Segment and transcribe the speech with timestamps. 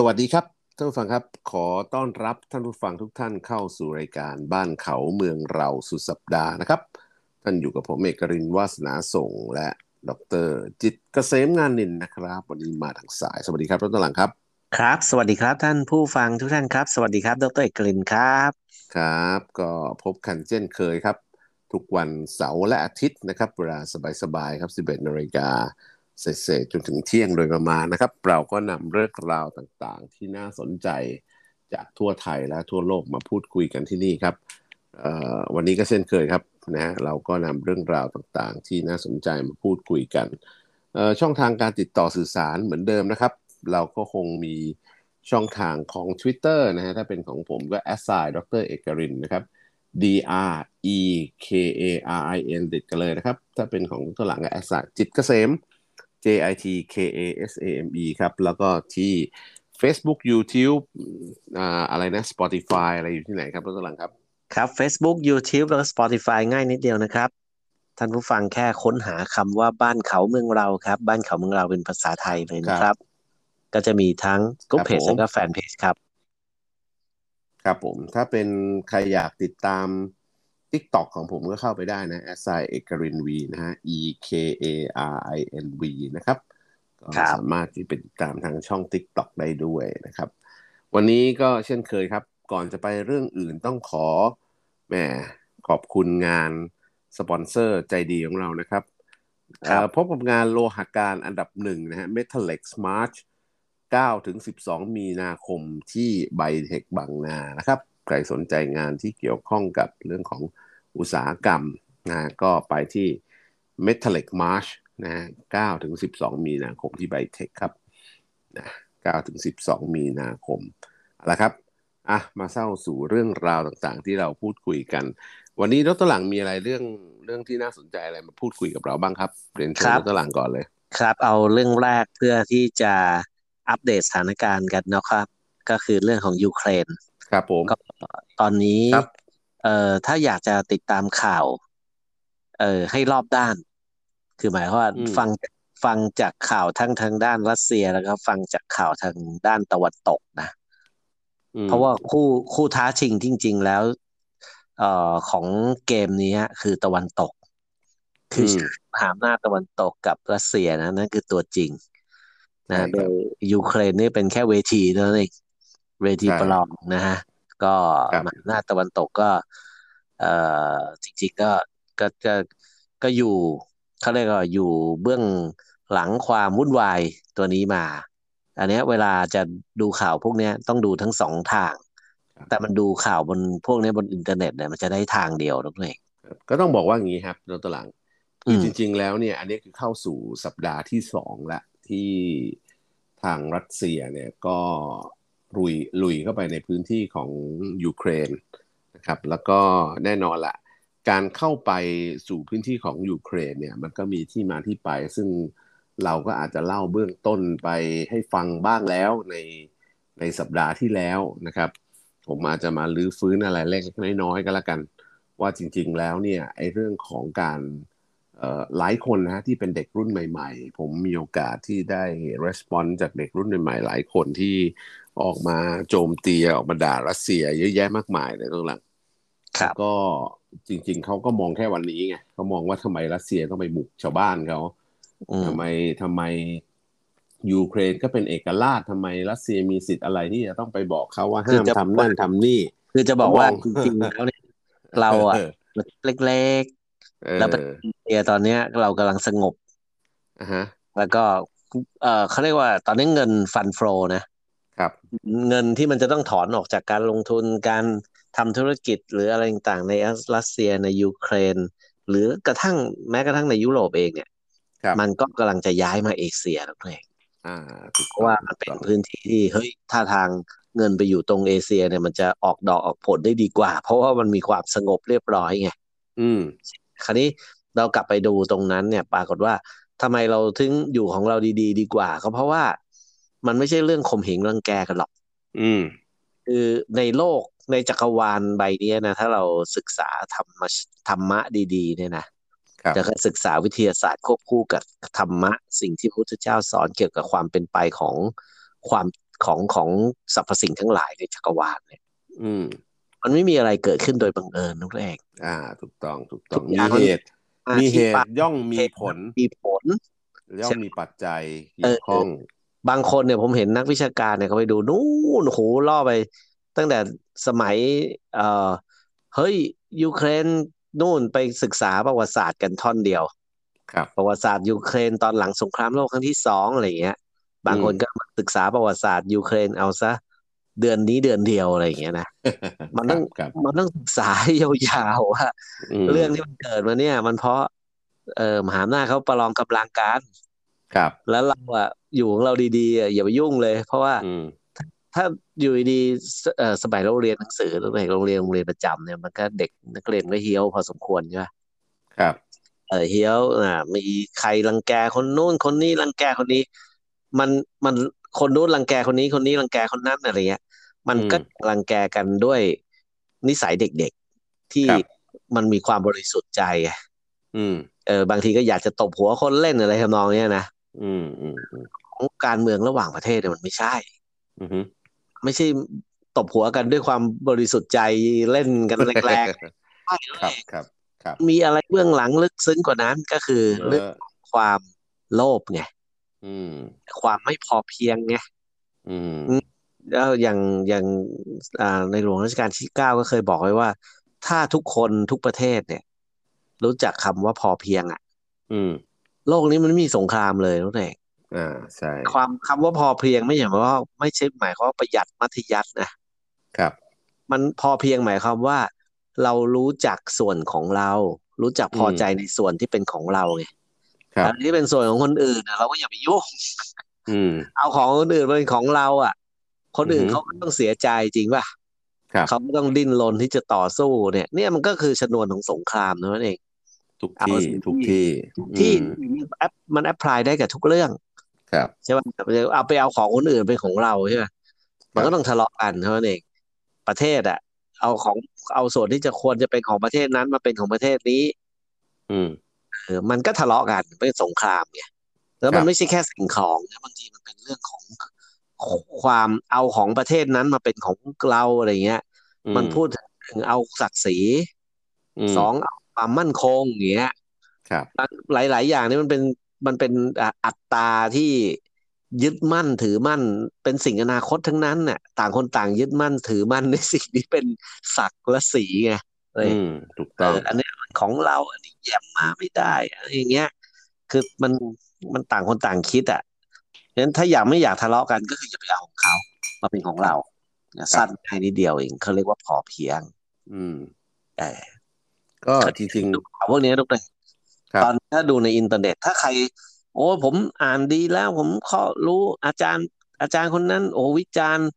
[0.00, 0.44] สวัสดีครับ
[0.76, 6.80] ท่านผู้ฟังครับ ขอต้อนรับท่านผู้ฟังทุกท่านเข้าสู่รายการบ้านเขาเมืองเราสุดสัปดาห์นะครับ
[7.42, 9.68] ท่านอยู่กับผมเอกรินวาสนาส่งและ
[10.08, 10.10] ด
[10.46, 10.48] ร
[10.82, 14.30] จิตเกษมงานนินนะครับ วันนี้มาทางสายสวัสดีครับท่านหลังครับ
[14.76, 18.52] ครับ สวัสดีครับท่านผู้ฟังทุกท่านครับ สวัสดีครับ ดรเอกลินครับ
[18.96, 19.70] ครับ ก็
[20.04, 21.16] พบกันเช่นเคยครับ
[21.72, 23.78] ทุกวันเสาร์และอาทิตย์นะครับเวลา
[24.22, 25.50] สบายๆครับ 11นาฬิกา
[26.20, 30.88] เศษจนถึงเที่ยงโดยประมาณนะครับ เราก็นำเรื่องราวต่างๆ ที่น่าสนใจ
[31.72, 34.34] จากทั่วไทยและทั่วโลกมาพูดคุยกันที่นี่ครับ
[35.54, 36.42] วันนี้ก็เช่นเคยครับ
[36.76, 40.26] นะเราก็นำเรื่องราวต่างๆ ที่น่าสนใจมาพูดคุยกัน
[41.20, 43.32] ช่องทางการติดต่อสื่อสารเหมือนเดิมนะครับ
[43.72, 44.56] เราก็คงมี
[45.30, 49.42] ช่องทางของ Twitter นะฮะถ้าเป็นของผมก็ a s s i ดรเอกรินนะครับ
[50.02, 50.04] D
[50.52, 50.56] R
[50.96, 50.98] E
[51.44, 51.46] K
[51.80, 51.82] A
[52.20, 55.50] R I N ติดกันเลยนะครับ ถ้าเป็นของตัวหลังก็ a s s i จิตเกษม
[56.24, 59.12] J I T K A S A M E ครับ แล้วก็ที่
[59.80, 60.82] Facebook YouTube
[61.58, 64.10] อ่าอะไรนะ Spotify อะไรอยู่ที่ไหนครับตัวหลังครับ
[64.54, 67.28] ครับ Facebook YouTube แล้วก็ Spotify ง่ายนิดเดียวนะครับ
[67.98, 72.96] ท่านผู้ฟังแค่ค้นหาคำว่าบ้านเขาเมืองเราครับ บ้านเขาเมืองเราเป็นภาษาไทยเลยนะครับ
[73.74, 75.96] ก็จะมีทั้งกลุ่มเพจแล้วก็แฟนเพจครับ
[77.64, 78.48] ครับผม ถ้าเป็น
[78.88, 79.86] ใครอยากติดตาม
[80.72, 84.74] TikTok ของผมก็เข้าไปได้นะ s i เอกรินวีนะฮะ e k a
[85.14, 85.82] r i n v
[86.16, 86.38] นะครับ
[87.00, 90.28] ก็สามารถที่ไปติดตามทางช่อง TikTok ได้ด้วยนะครับ
[90.94, 94.06] วันนี้ก็เช่นเคยครับ ก่อนจะไปเรื่องอื่นต้องขอ
[94.88, 94.94] แหม
[95.68, 96.52] ขอบคุณงาน
[97.18, 98.82] สปอนเซอร์ใจดีของเรานะครับ
[99.94, 103.16] พบกับงานโลหะการอันดับหนึ่งนะฮะ Metalex March
[103.70, 105.60] 9ถึง12 มีนาคม
[105.92, 110.42] ที่ไบเทคบางนานะครับ ใครสนใจงานที่เกี่ยวข้องกับเรื่องของ
[110.98, 111.62] อุตสาหกรรม
[112.10, 113.08] นะก็ไปที่
[113.86, 114.68] Metallic March
[115.04, 115.14] นะ
[115.52, 117.72] 9ถึง 12 มีนาคมที่ไบเทคครับ
[118.58, 120.60] นะ9ถึง 12 มีนาคม
[121.16, 121.52] เอาละครับ
[122.10, 125.04] อะมาเศร้าสู่เรื่องราวต่างๆ ที่เราพูดคุยกัน
[125.60, 126.82] วันนี้ดรหลังมีอะไรเรื่อง
[127.24, 130.64] เรื่องที่น่าสนใจอะไรมาพูดคุยกับเราบ้างครับเรียนเชิญดรหลังก่อนเลย
[130.98, 132.94] ครับ เอาเรื่องแรกเพื่อที่จะ
[133.70, 135.26] อัปเดตสถานการณ์กันนะครับ
[135.70, 136.86] ก็คือเรื่องของยูเครน
[137.30, 137.66] ครับผม
[138.40, 138.82] ตอนนี้
[139.62, 141.46] เอ่อถ้าอยากจะติดตามข่าว
[142.58, 143.56] เอ่อให้รอบด้าน
[144.38, 145.28] คือหมายว่าฟัง
[145.84, 150.48] ฟังจากข่าวทั้งทางด้านรัสเซียแล้วก็ฟังจากข่าวทางด้านตะวันตกนะ
[151.66, 153.82] เพราะว่าคู่คู่ท้าชิงจริง ๆ แล้ว
[154.78, 155.46] เอ่อของ
[155.86, 157.32] เกมนี้คือตะวันตก
[158.34, 158.52] คือ
[159.00, 161.70] หามหน้าตะวันตกกับรัสเซียนะนั่นคือตัวจริง
[162.70, 163.12] นะโดย
[163.52, 165.30] ยูเครนนี่เป็นแค่เวทีเท่านั้นเอง
[166.02, 167.18] เวทีประลองนะฮะ
[167.64, 167.74] ก็
[168.46, 169.30] หน้าตะวันตกก็
[170.20, 170.32] เอ่
[170.78, 171.50] อจริงๆก็
[172.00, 172.34] ก็ก็
[173.02, 173.34] ก็อยู่
[174.00, 174.70] เขาเรียกว่าอยู่
[175.02, 175.22] เบื้อง
[175.92, 177.00] หลังความวุ่นวาย
[177.36, 177.84] ตัวนี้มา
[178.58, 179.42] อันนี้เวลาจะ
[179.80, 181.74] ดูข่าวพวกนี้ต้องดูทั้งสองทาง
[182.48, 185.98] แต่มันดูข่าวบนพวกนี้บนอินเทอร์เน็ตเนี่ยมันจะได้ทางเดียวนั่นเอง
[186.48, 187.86] ก็ต้องบอกว่าอย่างนี้ครับดรหลัง
[188.44, 192.10] คือจริง ๆ แล้วเนี่ย อันนี้คือเข้าสู่สัปดาห์ที่สองละที่
[193.22, 194.58] ทางรัสเซียเนี่ยก็
[195.56, 197.30] ลุยลุยเข้าไปในพื้นที่ของ
[197.84, 198.30] ยูเครน
[198.96, 199.60] นะครับแล้วก็
[200.04, 200.56] แน่นอนละ
[201.10, 201.72] การเข้าไป
[202.28, 205.28] สู่พื้นที่ของยูเครนเนี่ยมันก็มีที่มาที่ไป ซึ่ง
[206.04, 207.68] เราก็อาจจะเล่าเบื้องต้นไป
[208.10, 209.36] ให้ฟังบ้างแล้วใน
[210.18, 211.70] ในสัปดาห์ที่แล้วนะครับ
[212.28, 213.82] ผมอาจจะมาลื้อฟื้นอะไรเล็ก
[214.22, 214.80] น้อยๆก็แล้วกัน
[215.40, 217.60] ว่าจริง ๆ แล้วเนี่ยไอ้เรื่องของการ
[218.78, 222.04] หลายคนนะที่เป็นเด็กรุ่นใหม่ ๆ ผมมีโอกาสที่ได้
[222.44, 224.56] รีสปอนส์จากเด็กรุ่นใหม่ๆหลายคนที่
[225.24, 225.58] ออกมา
[225.88, 228.80] โจมตีออกมาด่ารัสเซีย เยอะแยะมากมายเลยตรงหลัง
[229.58, 229.92] ครับก็
[230.68, 234.60] จริง ๆเขาก็มองแค่วันนี้ไงเขามองว่าทำไมรัสเซียต้องไปบุกชาวบ้านเขา
[235.46, 235.62] ทำไม
[236.02, 236.22] ทำไม
[237.52, 242.60] ยูเครนก็เป็นเอกราชทำไมรัสเซียมีสิทธิ์อะไรที่จะต้องไปบอกเขาว่าห้ามทำนั่นทำนี่
[242.92, 244.42] คือจะบอกว่าจริงๆแล้วเนี่ย
[245.00, 245.36] เราอะ
[246.04, 247.60] เล็กๆแล้วประ
[248.04, 249.54] เทศตอนเนี้ยเรากำลังสงบ
[250.40, 250.64] อ่าฮะ
[250.98, 251.24] แล้วก็
[252.02, 253.80] เออเขาเรียกว่าตอนนี้เงินฟันโฟ
[254.14, 254.22] นะ
[254.78, 254.92] ครับ
[255.48, 257.84] เงินที่มันจะต้องถอนออกจากการลงทุนการ
[258.36, 259.92] ทำธุรกิจหรืออะไรต่างๆใน
[260.36, 261.56] รัสเซียในยูเครน
[262.08, 262.76] หรือกระทั่ง
[263.10, 264.30] แม้กระทั่งในยุโรปเองเนี่ย
[264.98, 267.02] มันก็กำลังจะย้ายมาเอเชียแล้วเอง
[268.08, 270.28] เพราะว่ามันเป็นพื้นที่ที่เฮ้ยถ้าทาง
[270.76, 275.70] เงินไปอยู่ตรงเอเชียเนี่ยมันจะออกดอกออกผลได้ดีกว่า เพราะว่ามันมีความสงบเรียบร้อยไง
[276.20, 276.40] อืม
[277.04, 277.28] คราวนี้
[277.76, 279.54] เรากลับไปดูตรงนั้นเนี่ย ปรากฏว่า
[280.02, 282.62] ทำไมเราถึงอยู่ของเราดี ๆ ดีกว่า ก็เพราะว่า
[283.46, 285.10] มันไม่ใช่เรื่องข่มเหงรังแกกันหรอก
[285.60, 285.82] อืม
[286.46, 286.64] คือ
[286.96, 287.42] ในโลก
[287.72, 289.42] ในจักรวาลใบนี้นะ ถ้าเรา
[289.76, 290.62] ศึกษาธรรม
[291.08, 291.40] ธรรมะ
[291.74, 292.24] ดีๆ เนี่ยนะ
[292.96, 294.82] จะศึกษาวิทยาศาสตร์ควบคู่กับ
[295.18, 298.16] ธรรมะ สิ่งที่พระพุทธเจ้าสอนเกี่ยวกับความเป็นไปของ
[298.88, 299.06] ความ
[299.44, 299.88] ของของ
[300.34, 302.02] สรรพสิ่งทั้งหลายในจักรวาลเนี่ย
[302.42, 302.64] อืม
[303.22, 307.24] มันไม่มีอะไรเกิดขึ้นโดยบังเอิญนุกแรก อ่า ถูกต้องถูกต้ทุองกอมีย่างเหตุ
[307.68, 309.84] อ่ามีเหที่ตุปะย่อมมีผลมีผล
[310.60, 311.42] ย่อมมีปัจจัย
[311.82, 312.26] เอเกี่อยวข้อง
[312.88, 314.98] บางคนเนี่ยผมเห็นนักวิชาการเนี่ยเขาไปดูนู่
[315.42, 315.58] นโห
[315.88, 316.12] ล่อไป
[316.76, 316.98] ตั้งแต่
[317.46, 317.76] สมัย
[318.34, 318.70] เอ่อ
[319.34, 319.54] เฮ้ย
[320.02, 320.46] ยูเครน
[321.00, 323.22] นู่นไปศึกษาประวัติศาสตร์กันท่อนเดียว
[323.92, 327.16] ครับ ประวัติศาสตร์ยูเครนตอนหลังสงครามโลกครั้งที่สองอะไรอย่างเงี้ย
[327.66, 330.12] บางคนก็มาศึกษาประวัติศาสตร์ยูเครนเอาซะ
[330.80, 332.28] เดือนนี้เดือนเดียวอะไรอย่างเงี้ยนะ
[332.96, 334.30] มันต้องครับมันต้องศึกษา
[334.88, 335.46] ยาวๆว่า
[336.04, 337.60] มเรื่องที่มันเกิดมาเนี่ย มันเพราะ
[338.36, 340.20] เออมหาอำนาจเขาประลองกำลังกัน
[340.94, 344.42] ครับ แล้วเราอะ อยู่ของเราดีๆอะอย่าไปยุ่งเลย เพราะว่าอืม
[345.14, 345.24] ถ้า
[345.60, 351.46] อยู่ดีๆสเอ่อสมัยเราเรียนหนังสือตั้งแต่โรงเรียนโรงเรียนประจำเนี่ยมันก็เด็กนักเรียนก็เฮี้ยวพอสมควรใช่ไหม
[352.16, 352.34] ครับ
[352.88, 354.00] เออเฮี้ยวอ่ามี
[354.34, 356.62] ใครรังแกคนนู้นคนนี้รังแกคนนี้
[357.38, 357.50] มัน
[357.84, 357.94] มัน
[358.38, 360.62] คนนู้นรังแกคนนี้คนนี้รังแกคนนั้นอะไรเงี้ย
[361.08, 361.36] มันก็อืม
[361.68, 362.60] รังแกกันด้วย
[363.48, 365.02] นิสัยเด็กๆ ที่ครับ
[365.56, 366.90] มันมีความบริสุทธิ์ใจไง
[367.54, 367.74] อืม
[368.06, 370.77] เออบางทีก็อยากจะตบหัวคนเล่นอะไรทำนองเนี้ยนะอืมอืมอืม
[372.14, 373.94] ของการเมืองระหว่างประเทศเนี่ยมันไม่ใช่
[374.60, 374.84] อืม
[375.44, 375.66] ไม่ใช่
[376.36, 378.00] ตบหัวกันด้วยความบริสุทธิ์ใจ
[378.52, 380.84] เล่นกันแรงๆใช่ครับครับ
[381.22, 384.10] ครับ มีอะไรเบื้องหลังลึกซึ้งกว่านั้นก็คือเอเรื่องอ
[384.52, 384.80] ความ
[385.34, 385.80] โลภไง
[386.46, 386.72] อืม
[387.20, 388.36] ความไม่พอเพียงไง
[389.08, 389.36] อืม
[390.12, 390.58] แล้วอย่าง
[390.88, 391.04] อย่าง
[391.80, 393.88] อ่าในหลวงรัชกาลที่เก้าก็เคยบอกไว้ว่า
[394.46, 396.02] ถ้าทุกคนทุกประเทศเนี่ย
[396.84, 398.20] รู้จักคำว่าพอเพียง อะ
[398.72, 398.92] อืม
[399.48, 401.02] โลกนี้มันไม่มีสงครามเลยรู้ไหม
[401.56, 406.10] อ่าใช่ความคำว่าพอเพียงไม่ใช่หมายว่าไม่ใช่หมายความว่าประหยัดมัธยัสถ์นะ
[406.78, 406.92] ครับ
[407.50, 408.78] มันพอเพียงหมายความว่า
[409.44, 411.10] เรารู้จักส่วนของเรา
[411.62, 413.64] รู้จักพอใจในส่วนที่เป็นของเราไง
[414.34, 416.44] ครับอันที่เป็นส่วนของคนอื่นนะเราก็อย่าไปยุ่ง
[417.30, 419.34] อืมเอาของคนอื่นมาเป็นของเรา อะ
[419.96, 421.64] คนอื่นอือฮึเขาก็ต้องเสียใจจริงป่ะ
[422.32, 426.58] ครับเขาก็ต้องดิ้นรนที่จะต่อสู้เนี่ย เนี่ยมันก็คือชนวนของสงครามนั่นเอง
[427.20, 428.24] ทุกเอาที่สิ่งทุกที่
[428.54, 431.10] ที่ที่อืมแอปมันแอพพลายได้กับทุกเรื่อง
[431.70, 432.24] ครับใช่ป่ะ
[432.74, 434.44] เอาไปเอาของคนอื่นเป็นของเราใช่ไหม
[435.14, 436.40] มันก็ต้องทะเลาะกันเท่านั้นเอง
[437.08, 437.58] ประเทศอะ
[438.00, 438.36] เอาของ
[438.74, 441.42] เอาส่วนที่จะควรจะเป็นของประเทศนั้นมาเป็นของประเทศนี้
[442.30, 442.48] อืม
[443.04, 445.02] เออมันก็ทะเลาะกันเป็นสงครามไง
[445.60, 448.04] แล้วครัมันบไม่ใช่แค่สิ่งของนะบางทีมันเป็นเรื่องของ
[449.22, 451.16] ความเอาของประเทศนั้นมาเป็นของ
[451.50, 452.22] เราอะไรเงี้ย
[452.66, 453.08] อืมันพูด
[453.48, 454.36] ถึงเอาศักดิ์ศรี
[455.38, 457.32] มสองเอา ความมั่นคงอย่างเงี้ย
[457.90, 458.06] ครับ
[458.52, 459.42] หลาย ๆ อย่างนี่มันเป็น
[459.86, 461.52] มันเป็นอะอัตตราที่
[462.42, 463.42] ยึดมั่นถือมั่น
[463.84, 467.64] เป็นสิ่งอนาคตทั้งนั้นน่ะ ต่างคนต่างยึดมั่นถือมั่นในสิ่งที่เป็น
[468.16, 469.14] ศักดิ์และศรีไง
[469.56, 473.68] เลยอืมถูกเอต้องออันนี้มันของเราอันนี้แย้มมาไม่ได้อะไรอย่างเงี้ย
[474.30, 474.72] คือมัน
[475.34, 476.42] มันต่างคนต่างคิดอะ
[477.14, 479.34] ฉะนั้นถ้าอยากไม่อยากทะเลาะกันก็คืออย่าไปเอาของเขา
[479.82, 480.34] มาเป็นของเรา
[481.14, 483.20] สั้นแค่นิดเดียวเองเขาเรียกว่าพอเพียง
[483.72, 483.96] อืม
[484.58, 484.82] เออ
[485.66, 487.22] ก็จริงดูข่าวพวกนี้ทุกท่าน
[487.92, 489.48] ครับตอนถ้าดูในอินเทอร์เน็ต ถ้าใคร
[490.14, 493.06] โอ้ผมอ่านดีแล้ว ผมข้อรู้อาจารย์
[493.40, 494.88] อาจารย์คนนั้น โอ้วิจารณ์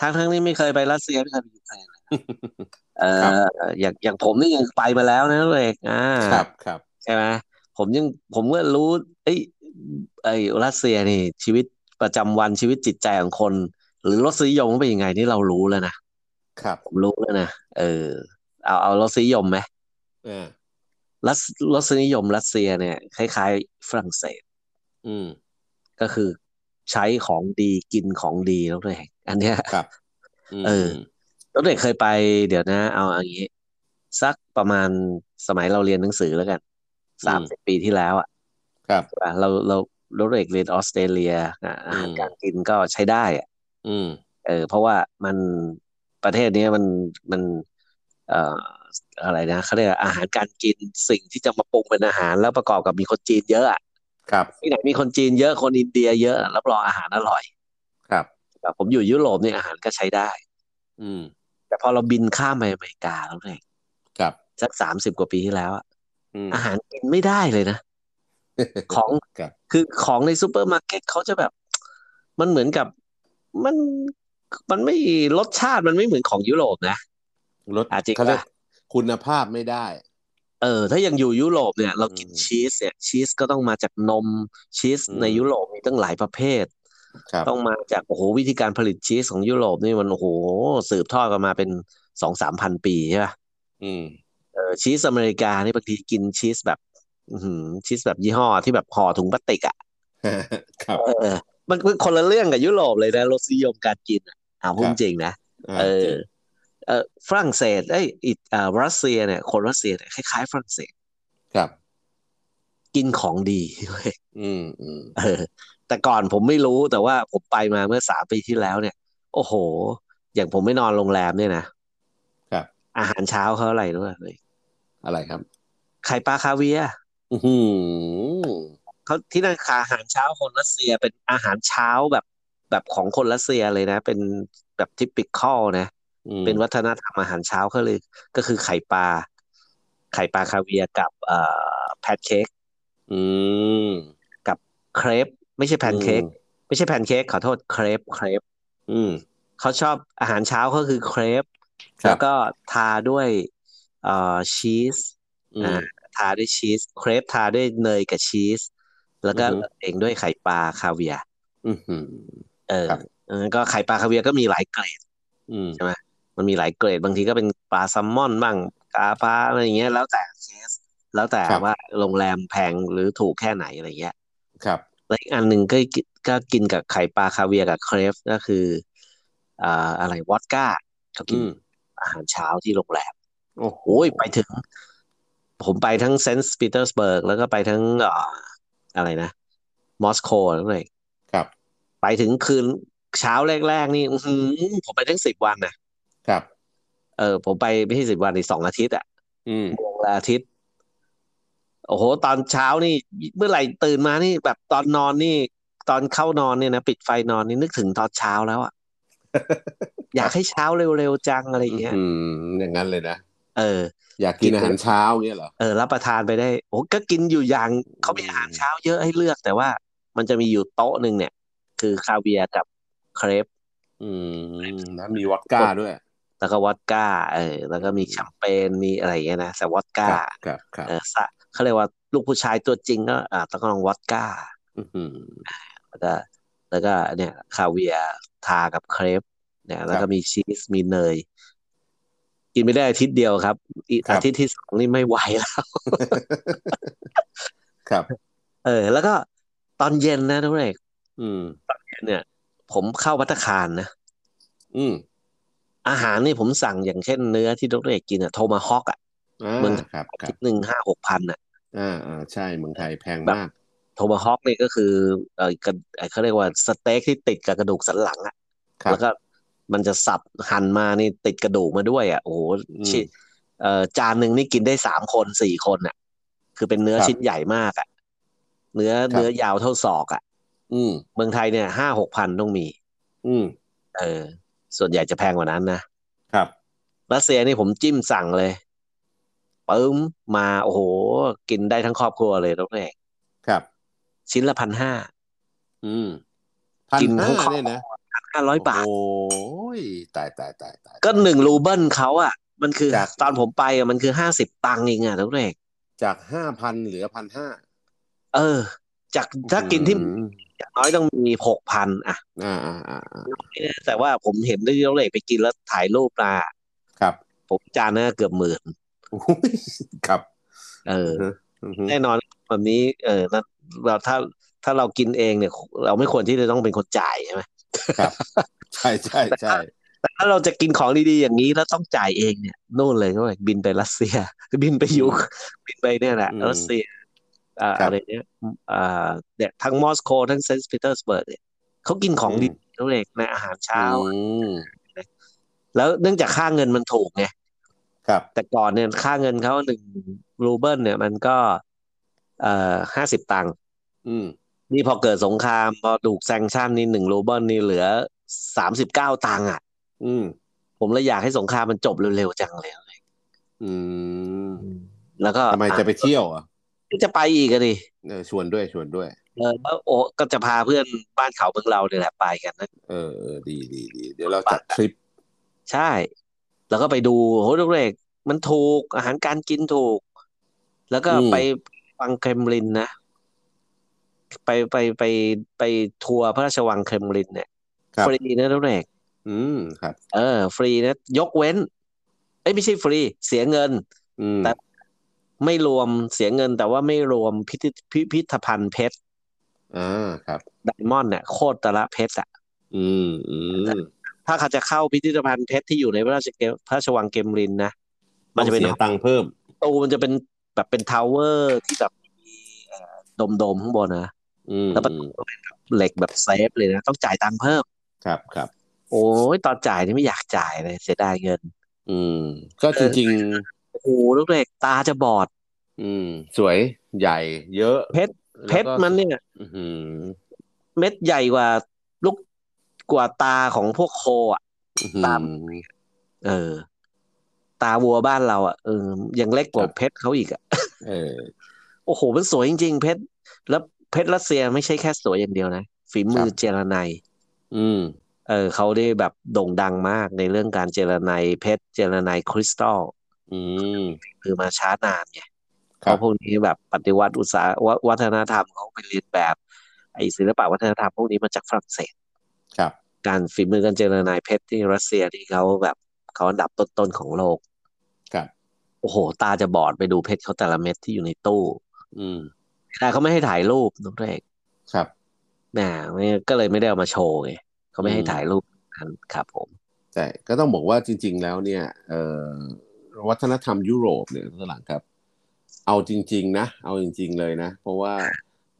[0.00, 2.00] ทางทั้งนี้ไม่เคยไปรัสเซียไม่เคยไปยูเครนเลย
[3.00, 7.24] เอครับออย่างอย่างผมนี่ยังไปมาแล้วนะเอกอ่าๆครับครับใช่ไหม
[7.78, 8.88] ผมยังผมก็รู้
[9.24, 9.38] ไอ้ย
[10.24, 10.34] ไอ้
[10.64, 11.64] รัสเซียนี่ ชีวิต
[12.02, 13.54] ประจำวันชีวิตจิตใจของคน
[14.04, 15.94] หรือรสนิยมเป็นยังไงนี่เรารู้แล้วนะ
[16.62, 17.48] ครับ ผมรู้แล้วนะ
[17.78, 18.06] เออ
[18.66, 19.64] เอาเอารสนิยมไหมอ่า
[21.26, 21.40] รัส
[21.74, 24.40] รสนิยมรัสเซียเนี่ย คล้ายๆ ฝรั่งเศส
[25.06, 25.26] อืม
[26.00, 26.28] ก็คือ
[26.92, 29.86] ใช้ของดีกินของดีแล้วเลยอันเนี้ยครับ
[30.64, 30.86] มเออ
[31.50, 32.06] แล้วเด็กเคยไป
[32.48, 33.46] เดี๋ยวนะ เอาอย่างนี้
[34.22, 34.88] สักประมาณ
[35.48, 36.60] สมัยเราเรียนหนังสือแล้วกัน
[37.26, 38.28] สามสิบปีที่แล้วอะ
[38.88, 39.76] ครับใช่ปะเราเรา
[40.16, 41.34] เราเด็กเรียนออสเตรเลีย
[41.64, 43.46] อะอาหารอืมการกินก็ใช้ได้อะ
[43.86, 44.08] อืม
[44.46, 45.36] เออ เพราะว่ามัน
[46.24, 46.84] ประเทศนี้มัน
[47.32, 47.42] มัน
[48.28, 48.58] เอ่อ
[49.24, 50.76] อะไรนะเขาเรียกว่าอาหารการกิน
[51.08, 53.80] สิ่งที่จะมาปรุงเป็นอาหาร แล้วประกอบกับมีคนจีนเยอะอะ
[54.30, 57.42] ครับที่ไหนมีคนจีนเยอะคนอินเดียเยอะรับรองอาหารอร่อย
[58.10, 58.24] ครับ
[58.62, 60.30] แบบผมอยู่ยุโรปเนี่ยอาหารก็ใช้ได้
[61.02, 61.22] อืม
[61.68, 63.62] แต่พอเราบินข้ามไปอเมริกาแล้วเนี่ย
[64.18, 64.32] ครับ
[64.62, 65.84] สักสามสิบกว่าปีที่แล้วอะ
[66.34, 67.78] อืมอาหารกินไม่ได้เลยนะ
[68.94, 71.52] ของครับคือของในซูเปอร์มาร์เก็ตเขาจะแบบ
[72.40, 72.86] มันเหมือนกับ
[73.64, 73.74] มัน
[74.70, 74.96] มันไม่
[75.38, 76.96] รสชาติมันไม่เหมือนของยุโรปนะ
[77.76, 78.46] รสอะจริงเขาเรียกปะ
[78.94, 79.86] คุณภาพไม่ได้
[80.62, 84.26] เออ ถ้ายังอยู่ยุโรปเนี่ย เรากินอืมชีสเนี่ยชีสก็ต้องมาจากนม
[84.78, 86.64] ชีสอืมในยุโรปมีตั้งหลายประเภท
[87.32, 90.26] ครับต้องมาจากโอ้โหวิธีการผลิตชีสของยุโรปนี่มันโอ้โห
[90.90, 91.70] สืบทอดกันมาเป็น
[92.22, 93.32] สองสามพันปีใช่ปะ
[93.82, 94.04] อืม
[94.54, 96.78] เออชีสอเมริกานี่บางทีกินชีสแบบ
[97.32, 99.76] อือหือชีสแบบยี่ห้อที่แบบห่อถุงพลาสติกอะ
[100.84, 101.36] ครับเออ
[101.70, 104.20] มันเป็นคนละเรื่องกับยุโรปเลยนะรสนิยมการกิน
[104.62, 105.32] อ่าพูดจริงนะ
[105.68, 110.92] อ่าเอจอริงเออฝรั่งเศสเอ้ยอิอ่ารัสเซียเนี่ยคนรัสเซียเนี่ยคล้ายๆฝรั่งเศส
[111.54, 111.70] ครับ
[112.96, 115.40] กินของดีเว้ยอืมอืมเออ
[115.88, 118.94] แต่ก่อนผมไม่รู้แต่ว่าผมไปมาเมื่อสามปีที่แล้วเนี่ย
[119.34, 119.54] โอ้โห
[120.34, 121.64] อย่างผมไม่นอนโรงแรมเนี่ยนะ
[122.52, 122.64] ครับ
[122.98, 124.10] อาหารเช้าเขาอะไรรู้ไหม
[125.04, 125.40] อะไรครับ
[126.06, 126.90] ไข่ปลาคาเวียร์
[127.32, 127.56] อือหื
[128.44, 128.46] อ
[129.04, 132.24] เขาที่นั่นอาหารเช้าคนรัสเซียเป็นอาหารเช้าแบบ
[132.70, 134.18] แบบของคนรัสเซียเลยนะ เป็น
[134.76, 135.99] แบบ typical นะอืม
[136.44, 137.98] เป็นวัฒนธรรมอาหารเช้าเขาเลย
[138.36, 139.06] ก็คือไข่ปลา
[140.14, 141.38] ไข่ปลาคาเวียร์กับเอ่
[141.82, 142.46] อแพนเค้ก
[143.10, 143.14] อื
[143.88, 143.94] ม
[144.96, 145.26] เครป
[145.58, 146.26] ไม่ใช่แพนเค้กอืม
[146.66, 148.40] ไม่ใช่แพนเค้กขอโทษเครปเครป
[148.90, 149.10] อืม
[149.60, 151.44] เขาชอบอาหารเช้าเขาคือเครป
[152.02, 152.32] ครับแล้วก็
[152.72, 153.28] ทาด้วย
[154.04, 154.96] เอ่อชีส
[155.54, 155.78] อือ่าม
[156.16, 158.60] ทาด้วยชีสเครปทาด้วยเนยกับชีส
[159.24, 161.20] แล้วก็อือฮึเองด้วยไข่ปลาคาเวียร์
[161.66, 162.02] อือหือ
[162.68, 165.00] เออครับเออก็ไข่ปลาคาเวียร์ก็มีหลายเกรด
[165.50, 165.70] อืม
[166.36, 168.56] มันมีหลายเกรดบางทีก็เป็นปลาแซลมอนบ้าง
[168.94, 170.70] ปลาปลาอะไรอย่างเงี้ย แล้วแต่เคส
[171.14, 174.14] แล้วแต่ครับว่าโรงแรมแพงหรือถูกแค่ไหนอะไรเงี้ย
[174.64, 178.64] ครับแล้วอีกอันหนึ่งก็กิก็กินกับไข่ปลาคาเวียร์กับเครปก็คือ
[179.62, 180.66] อ่าอะไรวอดก้า
[181.14, 181.50] เขากินอืม
[182.00, 183.12] อาหารเช้าที่โรงแรม
[183.60, 184.48] โอ้โหโอ้ยไปถึง
[185.64, 188.34] ผมไปทั้งเซนต์ปีเตอร์สเบิร์กแล้วก็ไปทั้งเอ่อ
[188.96, 189.30] อะไรนะ
[190.02, 190.84] มอสโกแล้วเลย
[191.32, 191.46] ครับ
[192.02, 192.64] ไปถึงคืน
[193.20, 193.34] เช้า
[193.68, 194.44] แรกๆนี่อื้อหือ
[194.84, 195.74] ผมไปทั้งสิบวันนะ
[196.28, 196.42] ครับ
[197.18, 199.04] เออ ผมไปไม่ใช่สิบวันอีกสองอาทิตย์อะ
[199.48, 200.48] อืมวงละอาทิตย์
[201.88, 202.94] โอ้โห ตอนเช้านี่
[203.36, 205.36] เมื่อไหร่ตื่นมานี่แบบตอนนอนนี่
[205.90, 208.72] ตอนเข้านอนเนี่ยนะปิดไฟนอนนี่นึกถึงตอนเช้าแล้วอะ
[210.16, 210.64] อยากให้เช้า
[210.98, 213.16] เร็วๆจังอะไรอย่างเงี้ย อืม อย่างนั้นเลยนะ
[213.58, 213.80] เออ
[214.22, 217.70] อยากกินอาหารเช้าเงี้ยเหรอ เออ รับประทานไปได้ โอ้ก็กินอยู่อย่าง
[218.02, 219.68] เขามีอาหารเช้าเยอะให้เลือกแต่ว่า
[220.16, 221.32] มันจะมีอยู่โต๊ะหนึ่งเนี่ย
[221.80, 222.64] คือคาเวียร์กับ
[223.16, 223.46] เครป
[224.02, 224.42] อืม
[224.96, 225.92] แล้วมีวอดก้าด้วย
[226.40, 234.24] แล้วก็วอดก้าเออแล้วก็มีแชมเปญมีอะไรอย่างเงี้ยนะแต่วอดคก้ารับครับครับเออสะเขาเรียกว่าลูกผู้ชายตัวจริงก็อ่าต้องลองวอดก้า
[234.76, 235.14] อื้อหือ
[235.90, 236.12] แล้วก็
[236.70, 238.14] แล้วก็เนี่ยคาเวียร์
[238.46, 239.22] ทากับเครป
[239.66, 241.16] เนี่ยแล้วครัก็บมีชีสมีเนย
[242.54, 243.56] กินไม่ได้อาทิตย์เดียวครับ
[243.90, 245.62] อีกครับอาทิตย์ที่สองนี่ไม่ไหวแล้ว
[247.90, 248.04] ครับ
[248.66, 249.14] เออ แล้วก็
[249.80, 250.74] ตอนเย็นนะทุกเรก
[251.20, 251.42] อืม
[252.04, 252.22] เนี่ย
[252.72, 253.88] ผมเข้าวัตตาคารนะ
[254.76, 254.92] อืม
[255.90, 258.98] อาหารนี่ผมสั่งอย่างเช่นเนื้อที่ทุกเรกกินอะโทมาฮอกอะ
[259.42, 261.38] อ่าเมืองครับครัคิบดหนึ่งห้าหกพันอะ
[261.76, 263.48] อ่าอ่าใช่เมืองไทยแพงมาก
[263.94, 264.92] โทมาฮอกนี่ก็คือ
[265.36, 268.34] เออกระเอ่อเขาเรียกว่าสเต็กที่ติดกับกระดูกสันหลังอะ
[268.84, 269.08] ครับแล้วก็
[269.72, 270.20] มันจะสับ
[270.50, 272.40] หั่นมานี่ติดกระดูกมาด้วยอะโอ้โห
[272.78, 273.00] อืมชิ
[273.60, 275.94] เอ่อจานหนึ่งนี่กินได้สามคนสี่คนอะ
[276.56, 277.88] คือเป็นเนื้อครับชิ้นใหญ่มากอะ
[278.76, 280.22] เนื้อครับเนื้อยาวเท่าศอกอะ
[280.72, 282.66] อืมเมืองไทยเนี่ยห้าหกพันต้องมี
[283.24, 283.44] อืม
[283.96, 284.22] เออ
[284.78, 285.80] ส่วนใหญ่จะแพงกว่านั้นนะ
[286.34, 286.48] ครับ
[287.12, 288.52] รัสเซียนี่ผมจิ้มสั่งเลย
[289.68, 289.96] ปึ้ม
[290.36, 290.80] มาโอ้โห
[291.50, 292.94] กินได้ทั้งครอบครัวเลยทุกเอก
[293.46, 293.62] ครับ
[294.30, 294.92] ชิ้นละพันห้า
[295.84, 296.08] อืม
[296.90, 297.78] พันกินทั้ห้างครอบเนี่ยนะ
[298.32, 299.80] ห้าร้อยบาทโอ้ย
[300.16, 305.54] ตายตายตายตายก็หนึ่งรูเบิลเขาอะ มันคือจากตอนผมไปอะมันคือห้าสิบตังค์เองอะทุกเอก
[306.02, 307.46] จากห้าพันเหลือพันห้า
[308.34, 308.60] เออ
[309.16, 309.96] จากถ้ากินที่
[310.58, 316.32] อย่างน้อยต้องมีหกพันอะอ่าอ่าอ่าอ่าแต่ว่าผมเห็นได้เท่าไหร่ไปกินแล้วถ่ายรูปมา
[317.00, 317.14] ครับ
[317.50, 318.62] ผมจานน่าเกือบหมื่น
[319.10, 319.52] โอ้ย
[320.06, 320.20] ครับ
[320.88, 321.12] เออ
[321.64, 322.16] อือฮึแน่นอน
[322.48, 323.44] แบบนี้ เออนั่น
[323.84, 324.16] เราถ้า
[324.64, 325.52] ถ้าเรากินเองเนี่ย
[325.84, 327.42] เราไม่ควรที่จะต้องเป็นคนจ่ายใช่ไหม
[327.98, 328.12] ครับ
[328.74, 329.56] ใช่ใช่ใช่
[330.00, 334.16] แต่ถ้าเราจะกินของดีๆอย่างนี้แล้วต้องจ่ายเองเนี่ยนู่นเลยก็บินไปรัสเซีย
[334.62, 335.16] บินไปยุค
[335.66, 336.82] บินไปเนี่ยแหละรัสเซีย
[337.62, 338.24] อ่าอะไรเนี่ย
[338.72, 341.42] อ่าเนี่ยทั้งมอสโกทั้งเซนต์ปีเตอร์สเบิร์กเนี่ย
[341.84, 344.10] เขากินของดีทุกเด็กในอาหารเช้าอื
[344.48, 344.50] ม
[345.76, 347.24] แล้วเนื่องจากค่าเงินมันถูกไง
[348.08, 349.80] ครับแต่ก่อนเนี่ยค่าเงินเขาหนึ่ง
[350.44, 351.36] รูเบิลเนี่ยมันก็
[352.42, 353.52] เอ่อห้าสิบตังค์
[354.08, 354.26] อืม
[354.72, 357.86] นี่พอเกิดสงคราม พอถูกแซงชั่นนี่หนึ่งรูเบิลนี่เหลือ
[358.56, 359.60] สามสิบเก้าตังค์อะ
[360.04, 360.24] อืม
[360.80, 362.72] ผมเลยอยากให้สงครามมันจบเร็วๆจังเลย
[363.64, 363.72] อื
[364.48, 364.50] ม
[365.22, 366.44] แล้วก็ทำไมจะไปเที่ยวอะ
[367.04, 367.74] จะไปอีกอะดิ
[368.08, 370.84] เออชวนด้วยชวนด้วย เออแล้วโอ้ก็จะพาเพื่อน
[371.18, 374.92] บ้านเขาเมืองเราเนี่ยแหละไปกันนะเออเออดีดีดีเดี๋ยวเราจัดทริป
[375.72, 375.90] ใช่
[376.70, 377.92] แล้วก็ไปดูโหทุกเรก
[378.28, 380.00] มันถูกอาหารการกินถูก
[380.90, 381.36] แล้วก็อืมไป
[382.00, 382.88] วังเครมลินนะ
[384.44, 385.04] ไปไปไป
[385.58, 385.62] ไป
[386.04, 387.48] ทัวร์พระราชวังเครมลินเนี่ย
[387.96, 388.84] ครับฟรีนะทุกเรก
[389.28, 391.56] อืมครับ เออ ฟรีนะ ยกเว้น
[392.42, 393.70] เอ้ยไม่ใช่ฟรี เสียเงิน
[394.20, 394.50] อืมแต่
[395.44, 398.96] ไม่รวมเสียเงิน แต่ว่าไม่รวมพิพิธพิพิธภัณฑ์เพชร
[399.74, 399.80] อ่า
[400.24, 402.28] ครับไดมอนด์เนี่ยโคตรตละเพชรอะ
[402.72, 403.34] อืมอื
[403.66, 403.68] ม
[404.26, 407.70] ถ้าเขาจะเข้าพิพิธภัณฑ์เพชรที่อยู่ในพระราชเกมพระราชวังเกมรินนะ
[408.36, 409.24] มัมันนจะจะเป็เป็นนตังค์เพิ่ม
[409.62, 410.12] ตูมันจะเป็น
[410.56, 412.10] แบบเป็นทาวเวอร์ที่แบบมี
[412.68, 414.08] เอ่อโดมๆข้างบนนะ
[414.48, 417.64] อืมแล้วประอืตูมก็เป็นแบบเหล็กแบบเซฟเลยนะต้องจ่ายตังค์เพิ่ม
[418.04, 418.48] ครับครับ
[418.90, 419.04] โอ้
[419.34, 421.40] ยตอนจ่ายนี่ไม่อยากจ่ายเลยเสียดายเงิน
[421.88, 422.16] อืม
[422.62, 426.06] ก็จริงโอ้ โหลูกเด็กตาจะบอดๆอืม
[426.36, 426.56] สวย
[427.00, 427.18] ใหญ่
[427.56, 428.12] เยอะ เพชร
[428.48, 430.00] เพชรแล้วก็มันเนี่ยอื้อหือ
[430.78, 431.48] เม็ดใหญ่กว่า
[432.04, 432.16] ลูก
[432.92, 434.42] กว่าตาของพวกโคอะ
[434.82, 435.22] อื้อหือตาม
[436.26, 436.52] เออ
[437.62, 438.86] ตาวัวบ้านเรา อะเออ
[439.20, 440.40] ยังเล็กกว่าครับเพชรเขาอีกอะ
[440.88, 441.16] เออ
[441.86, 443.02] โอ้โหมันสวยจริงๆเพชร
[443.50, 446.88] แล้วเพชรรัสเซียไม่ใช่แค่สวยอย่างเดียวนะฝีมือครับเจรไนย
[447.56, 447.80] อืม
[448.28, 452.80] เออเขาได้แบบโด่งดังมากในเรื่องการเจรไนยเพชรเจรไนยคริสตัล
[453.30, 453.40] อื
[453.80, 453.82] ม
[454.22, 455.20] คือมาช้านานไง
[455.84, 459.34] คเพรับราะพวกนี้แบบปฏิวัติอุตสาหววัฒนธรรมเขาไปเรียนแบบ
[459.94, 461.92] ไอ้ศิลปะวัฒนธรรมพวกนี้มาจากฝรั่งเศส
[462.58, 462.72] ครับ
[463.06, 465.76] การฝีมือการเจรไนยเพชรที่รัสเซียที่เขาแบบ
[466.14, 467.38] เขาอันดับต้นๆของโลก
[468.14, 468.28] ครับ
[468.80, 471.42] โอ้โห ตาจะบอดไปดูเพชรเขาแต่ละเม็ดที่อยู่ในตู้
[471.98, 472.20] อืม
[472.78, 474.20] แต่เขาไม่ให้ถ่ายรูปน้องเรก
[474.72, 474.86] ครับ
[475.52, 475.60] แหม
[475.92, 477.30] ไม่ก็เลยไม่ได้เอามาโชว์ไง
[477.72, 478.42] เขาไม่ให้อืมถ่ายรูป
[478.76, 479.48] นั้นครับผม
[479.94, 482.28] ใช่ก็ต้องบอกว่าจริง ๆ แล้วเนี่ย เอ่อ
[483.08, 484.82] วัฒนธรรมยุโรปเนี่ยข้างหลังครับ
[485.66, 487.94] เอาจริง ๆ นะ เอาจริง ๆ เลยนะ เพราะว่า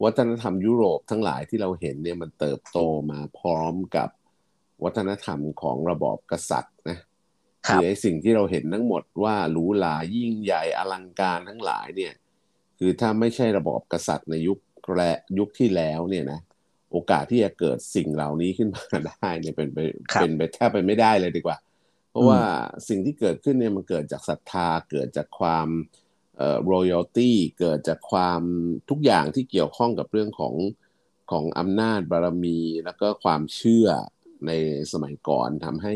[0.03, 2.79] วัฒนธรรมยุโรปทั้งหลายที่เราเห็นเนี่ยมันเติบโต
[3.11, 4.09] มาพร้อมกับ
[4.83, 6.97] วัฒนธรรมของระบอบกษัตริย์นะ
[7.67, 12.13] ครับอไอ้สิ่งที่เราเห็นทั้งหมดว่าหรูหรายิ่งใหญ่อลังการทั้งหลายเนี่ย
[12.79, 14.59] คือถ้าไม่ใช่ระบอบกษัตริย์ในยุค
[14.95, 15.01] แร
[15.39, 16.39] ยุคที่แล้วเนี่ยนะ
[16.91, 19.79] โอกาสที่จะเกิดสิ่งเหล่านี้ขึ้นมาได้เนี่ยเป็นไป
[20.13, 21.57] ครับเป็นไปแทบไปไม่ได้เลยดีกว่า
[22.11, 22.41] เพราะว่า
[22.89, 25.67] สิ่งที่เกิดขึ้นเนี่ยมันเกิดจากศรัทธา เกิดจากความ
[26.37, 28.41] เอ่อ royalty เกิดจากความ
[28.89, 30.55] ทุกอย่างที่เกี่ยวข้องกับเรื่องของ
[31.31, 33.87] ของอำนาจบารมี แล้วก็ความเชื่อ
[34.47, 34.51] ใน
[34.93, 35.95] สมัยก่อนทำให้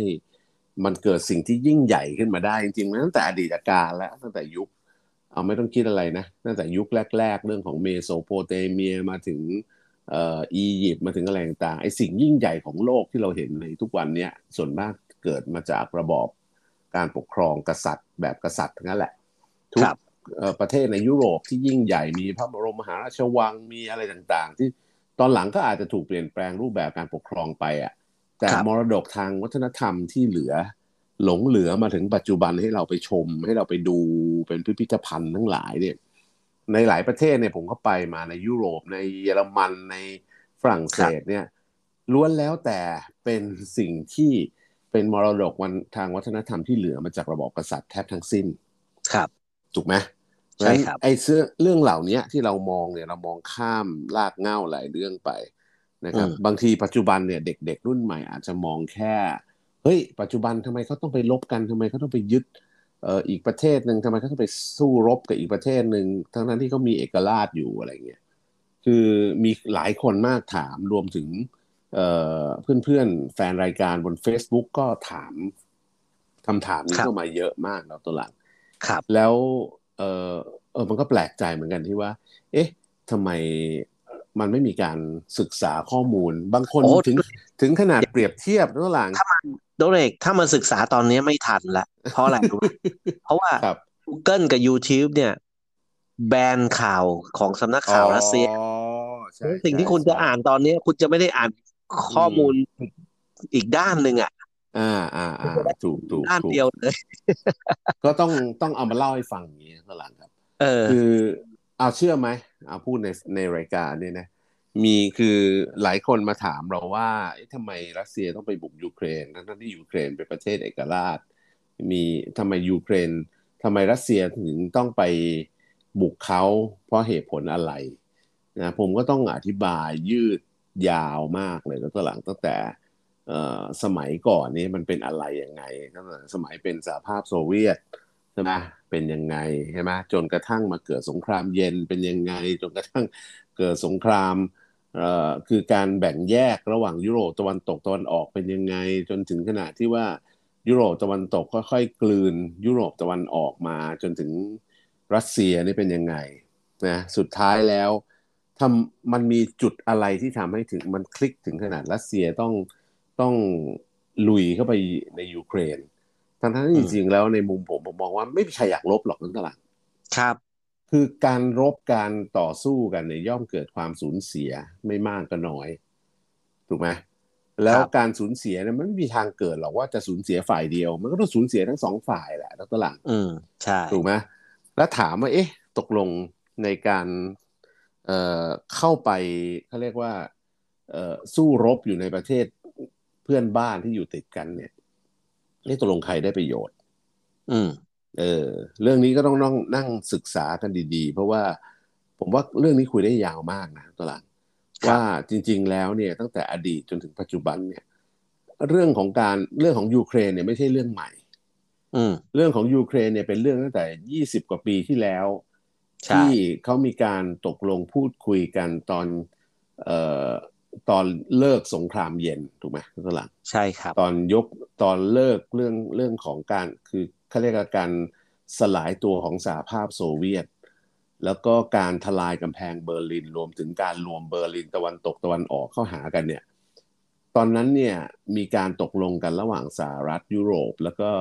[0.85, 4.69] มันเกิดสิ่งที่ยิ่งใหญ่ขึ้นมาได้จริงๆมันตั้งแต่อดีตการแล้วตั้งแต่ยุค
[5.31, 9.39] เอาไม่ต้องคิดอะไรนะตั้งแต่ยุคแรก ๆ เรื่องของเมโสโปเตเมียมาถึง
[10.09, 14.93] เอ่ออียิปต์มาถึงอะไรต่างๆไอ้สิ่งยิ่งใหญ่ของโลกที่เราเห็นในทุกวันเนี้ยส่วนมาก
[15.25, 16.27] เกิดมาจากระบอบ
[16.95, 19.13] การปกครองกษัตริย์ แบบกษัตริย์ทั้งนั้นแหละ
[19.73, 19.97] ทุกครับ
[20.37, 24.67] เอ่อประเทศในยุโรปที่ยิ่งใหญ่มีพระบรมมหาราชวังมีอะไรต่างๆ ที่
[25.19, 27.93] ตอนหลังก็อาจจะถูกเปลี่ยนแปลงรูปแบบการปกครองไปอะ
[28.39, 30.53] แต่ครับมรดกทางวัฒนธรรมที่เหลือ
[31.23, 33.97] หลงเหลือมาถึงปัจจุบันให้เราไปชม ให้เราไปดู
[34.47, 35.95] เป็นพิพิธภัณฑ์ทั้งหลายเนี่ย
[36.73, 39.95] ในหลายประเทศเนี่ยผมก็ไปมาในยุโรปในเยอรมันใน
[40.61, 41.45] ฝรั่งเศสเนี่ย
[42.13, 42.79] ล้วนแล้วแต่
[43.23, 43.41] เป็น
[43.77, 44.33] สิ่งที่
[44.95, 48.45] เป็นมรดกวันทางวัฒนธรรมที่เหลือมาจากระบอบกษัตริย์แทบทั้งสิ้น
[49.13, 49.29] ครับ
[49.75, 49.93] ถูกไหม
[50.59, 55.31] ใช่ครับเพาะฉะนั้นไอ้เสื้อเรื่องเหล่านี้ที่เรามองเนี่ยเรามองข้ามลากเหง้าหลายเรื่องไป
[56.05, 59.15] นะครับ บางทีปัจจุบันเนี่ยเด็ก ๆ รุ่นใหม่อาจจะมองแค่
[59.83, 62.43] เฮ้ย ปัจจุบันทำไมเขาต้องไปลบกันทำไมเขาต้องไปยึด
[63.03, 68.21] เอ่ออีกประเทศหนึ่งทำไมเขาต้องไปสู้รบกับอีกประเทศหนึ่งทั้งนั้นที่เขามีเอกราชอยู่อะไรเงี้ย
[68.85, 69.05] คือ
[69.43, 71.27] มีหลายคนมากถามรวมถึง
[71.95, 72.07] เอ่
[72.41, 72.45] อ
[72.83, 75.33] เพื่อนๆ แฟนรายการบน Facebook ก็ถาม
[76.47, 78.31] คำถามนี้ครับเข้ามาเยอะมากแล้วตัวหลัง
[78.87, 79.33] ครับ แล้ว
[79.97, 80.33] เออ
[80.73, 82.11] เออมันก็แปลกใจเหมือนกันที่ว่า
[82.53, 82.67] เอ๊ะ
[83.11, 83.29] ทำไม
[84.39, 84.97] มันไม่มีการ
[85.39, 87.17] ศึกษาข้อมูล บางคนโอ้ถึง
[87.61, 89.09] ถึงขนาดเปรียบเทียบระหว่าง
[89.77, 92.65] โดเรกถ้ามาศึกษาตอนนี้ไม่ทันละเพราะอะไรรู้ไหม
[93.23, 93.77] เพราะว่าครับ
[94.07, 95.33] Google กับ YouTube เนี่ย
[96.27, 97.03] แบนข่าว
[97.39, 98.67] ของสำนักข่าวรัสเซียอ๋อ
[99.35, 101.49] ใช่สิ่งที่ใช่คุณจะใช่อ่านตอนนี้ คุณจะไม่ได้อ่าน
[102.13, 102.53] ข้อมูล
[103.53, 104.31] อีกด้านหนึ่งอะ
[104.77, 106.95] อ่าอ่าอ่าถูกถูกด้านถูกเดียวเลย
[108.03, 110.29] ก็ต้องต้องเอามาเล่าให้ฟังอย่างนี้ข้างหลังครับ
[110.61, 111.13] เออ คือ
[111.77, 112.29] เอาเชื่อไหม
[112.67, 114.27] เอาพูดในในรายการเนี่ยนะ
[114.83, 115.37] มีคือ
[115.83, 121.19] หลายคนมาถามเราว่าเอ๊ะทำไมรัสเซียต้องไปบุกยูเครนทั้งๆที่ยูเครนเป็นประเทศเอกราช
[121.91, 122.03] มี
[122.37, 123.09] ทำไมยูเครน
[123.63, 125.03] ทำไมรัสเซียถึงต้องไป
[126.01, 126.43] บุกเขา
[126.85, 127.73] เพราะเหตุผลอะไร
[128.61, 130.39] นะผมก็ต้องอธิบายยืด
[130.89, 132.55] ยาวมากเลยแล้วก็หลังตั้งแต่
[133.83, 135.63] สมัยก่อนนี้มันเป็นอะไรยังไง
[135.95, 137.77] ตั้งแต่สมัยเป็นสหภาพโซเวียต
[138.33, 138.51] ใช่ไหม
[138.89, 139.37] เป็นยังไง
[139.73, 143.05] ใช่ไหมจนกระทั่งมาเกิดสงครามเย็นเป็นยังไง จนกระทั่ง
[143.57, 144.35] เกิดสงคราม
[145.47, 148.75] คือการแบ่งแยกระหว่างยุโรปตะวันตกตะวันออกเป็นยังไง
[149.09, 150.05] จนถึงขนาดที่ว่า
[150.69, 152.35] ยุโรปตะวันตกค่อยๆกลืน
[152.65, 154.31] ยุโรปตะวันออกมาจนถึง
[155.15, 156.15] รัสเซียนี่เป็นยังไง
[156.87, 157.89] นะสุดท้ายแล้ว
[158.59, 162.53] ทำมันมีจุดอะไรที่ทำให้ถึงมันคลิกถึงขนาดรัสเซียต้อง
[163.21, 163.33] ต้อง
[164.27, 164.73] ลุยเข้าไป
[165.17, 165.77] ในยูเครน
[166.41, 169.57] ทั้งๆที่จริงๆแล้วในมุมผมผมมองว่าไม่มีใครอยากลบหรอกนั่นตลาด
[170.17, 170.35] ครับ
[170.91, 174.51] คือการรบการต่อสู้กันเนี่ยย่อมเกิดความสูญเสีย
[174.87, 175.69] ไม่มากก็น้อย
[176.69, 176.87] ถูกไหม
[177.63, 183.29] แล้วการสูญเสียเนี่ยมันไม่มีทางเกิดหรอกว่าจะสูญเสียฝ่ายเดียว มันก็ต้องสูญเสียทั้งสองฝ่ายแหละดรหลังอืม
[183.63, 184.11] ใช่ถูกไหม
[184.77, 186.09] แล้วถามว่าเอ๊ะ ตกลง
[186.63, 187.07] ในการ
[188.05, 189.11] เอ่อเข้าไป
[189.67, 190.13] เขาเรียกว่า
[190.91, 192.45] เอ่อสู้รบอยู่ในประเทศ
[193.23, 194.71] เพื่อนบ้านที่อยู่ติดกันเนี่ย
[195.67, 196.75] นี่ตกลงใครได้ประโยชน์
[197.51, 197.69] อืม
[198.19, 198.47] เออ
[198.81, 201.43] เรื่องนี้ก็ต้องนั่งนั่งศึกษากันดี ๆ เพราะว่า
[202.19, 204.23] ผมว่าเรื่องนี้คุยได้ยาวมากนะตวหลัง
[204.83, 207.83] ครับว่าจริง ๆ แล้วเนี่ย ตั้งแต่อดีตจนถึงปัจจุบันเนี่ย
[208.69, 211.09] เรื่องของการเรื่องของยูเครนเนี่ยไม่ใช่เรื่องใหม่
[211.95, 213.85] อืมเรื่องของยูเครนเนี่ยเป็นเรื่องตั้งแต่
[214.23, 215.44] 20กว่าปีที่แล้วใช่
[216.13, 216.31] ที่
[216.63, 219.07] เขามีการตกลงพูดคุยกันตอน
[219.85, 220.31] เอ่อ
[220.89, 221.05] ตอน
[221.37, 224.45] เลิกสงครามเย็นถูกไหมตหลังใช่ครับ ตอนยก
[224.83, 227.91] ตอนเลิกเรื่องเรื่องของการคือเขาเรียกว่าการ
[228.59, 230.45] สลายตัวของสหภาพโซเวียต
[231.25, 236.43] แล้วก็การทลายกำแพงเบอร์ลินรวมถึงการรวมเบอร์ลินตะวันตกตะวันออกเข้าหากันเนี่ย
[237.35, 237.97] ตอนนั้นเนี่ย
[238.37, 241.11] มีการตกลงกันระหว่างสหรัฐยุโรป แล้วก็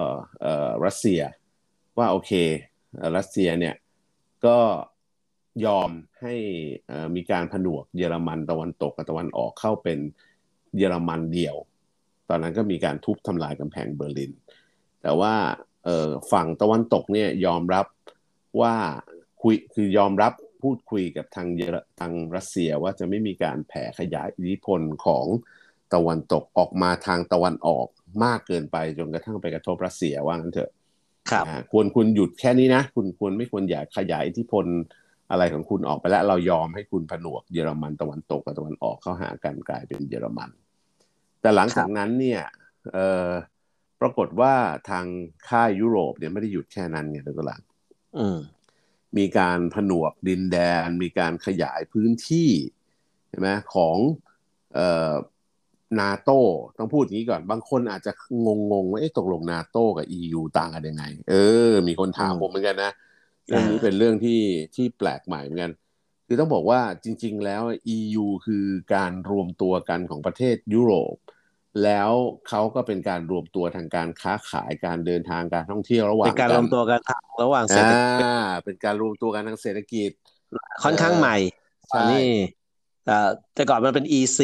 [0.40, 1.20] เอ่อรัสเซีย
[1.98, 2.32] ว่าโอเค
[2.96, 3.74] เอ่อรัสเซียเนี่ย
[4.46, 4.58] ก็
[5.66, 6.34] ยอมให้
[7.16, 9.98] มีการผนวกเยอรมันตะวันตกกับตะวันออกเข้าเป็น
[10.76, 11.56] เยอรมันเดี่ยว
[12.28, 14.32] ตอนนั้นก็มีการทุบทำลายกำแพงเบอร์ลิน
[15.02, 15.34] แต่ว่า
[16.32, 17.86] ฝั่งตะวันตกเนี่ยยอมรับ
[18.60, 18.74] ว่า
[19.42, 21.68] คุยคือยอมรับพูดคุยกับทางเยอ
[22.00, 25.26] ทางรัสเซียว่าจะไม่มีการแผ่ขยายอิทธิพลของ
[25.94, 27.86] ตะวันตกออกมาทางตะวันออก
[28.24, 30.70] มากเกินไปจนกระทั่งไปกระทบรัสเซียว่างั้นเถอะ
[31.30, 34.66] ครับอ่าควรคุณหยุดแค่นี้นะ คุณควรไม่ควรอยากขยายอิทธิพล
[35.30, 40.50] อะไรของคุณออกไปแล้ว เรายอมให้คุณผนวกเยอรมันตะวันตกกับตะวันออกเข้าหากันกลายเป็นเยอรมัน
[41.40, 42.42] แต่หลังจากนั้นเนี่ย
[42.92, 43.30] เอ่อ
[44.00, 44.54] ปรากฏว่า
[44.90, 45.06] ทาง
[45.48, 47.60] ค่ายยุโรปเนี่ยไม่ได้หยุดแค่นั้นไงเดี๋ยวก็หลัง
[48.18, 48.38] อืม
[49.16, 52.50] มีการผนวกดินแดน มีการขยายพื้นที่
[53.28, 53.96] ใช่ไหมของ
[54.74, 55.12] เอ่อ
[56.00, 56.30] นาโต
[56.78, 58.12] ต้องพูดอย่างนี้ก่อน บางคนอาจจะ
[58.46, 61.34] งงๆว่าเอ๊ะตกลงนาโตกับ EU ต่างกันยังไง เอ
[61.70, 62.92] อ มีคนถามอืมผมเหมือนกันนะ
[63.48, 64.40] เรื่องนี้เป็นเรื่องที่
[64.74, 65.72] ที่แปลกใหม่เหมือนกัน
[66.26, 67.62] คือต้องบอกว่าจริง ๆ แล้ว
[67.96, 71.16] EU คือการรวมตัวกันของประเทศยุโรป
[71.84, 72.10] แล้ว
[72.48, 78.26] เขาก็เป็นการรวมตัวทางการค้าขายการเดินทางการท่องเที่ยวระหว่าเป็งนการรวมตัวกันทางระหว่างเศรษอ่าฐกิจ
[78.64, 80.10] เป็นการรวมตัวกันทางเศรษฐกิจ
[80.84, 81.36] ค่อนข้างใหม่
[81.90, 82.20] ใช่ตอนนี้
[83.06, 84.40] เอ่อแต่ก่อนมันเป็น EC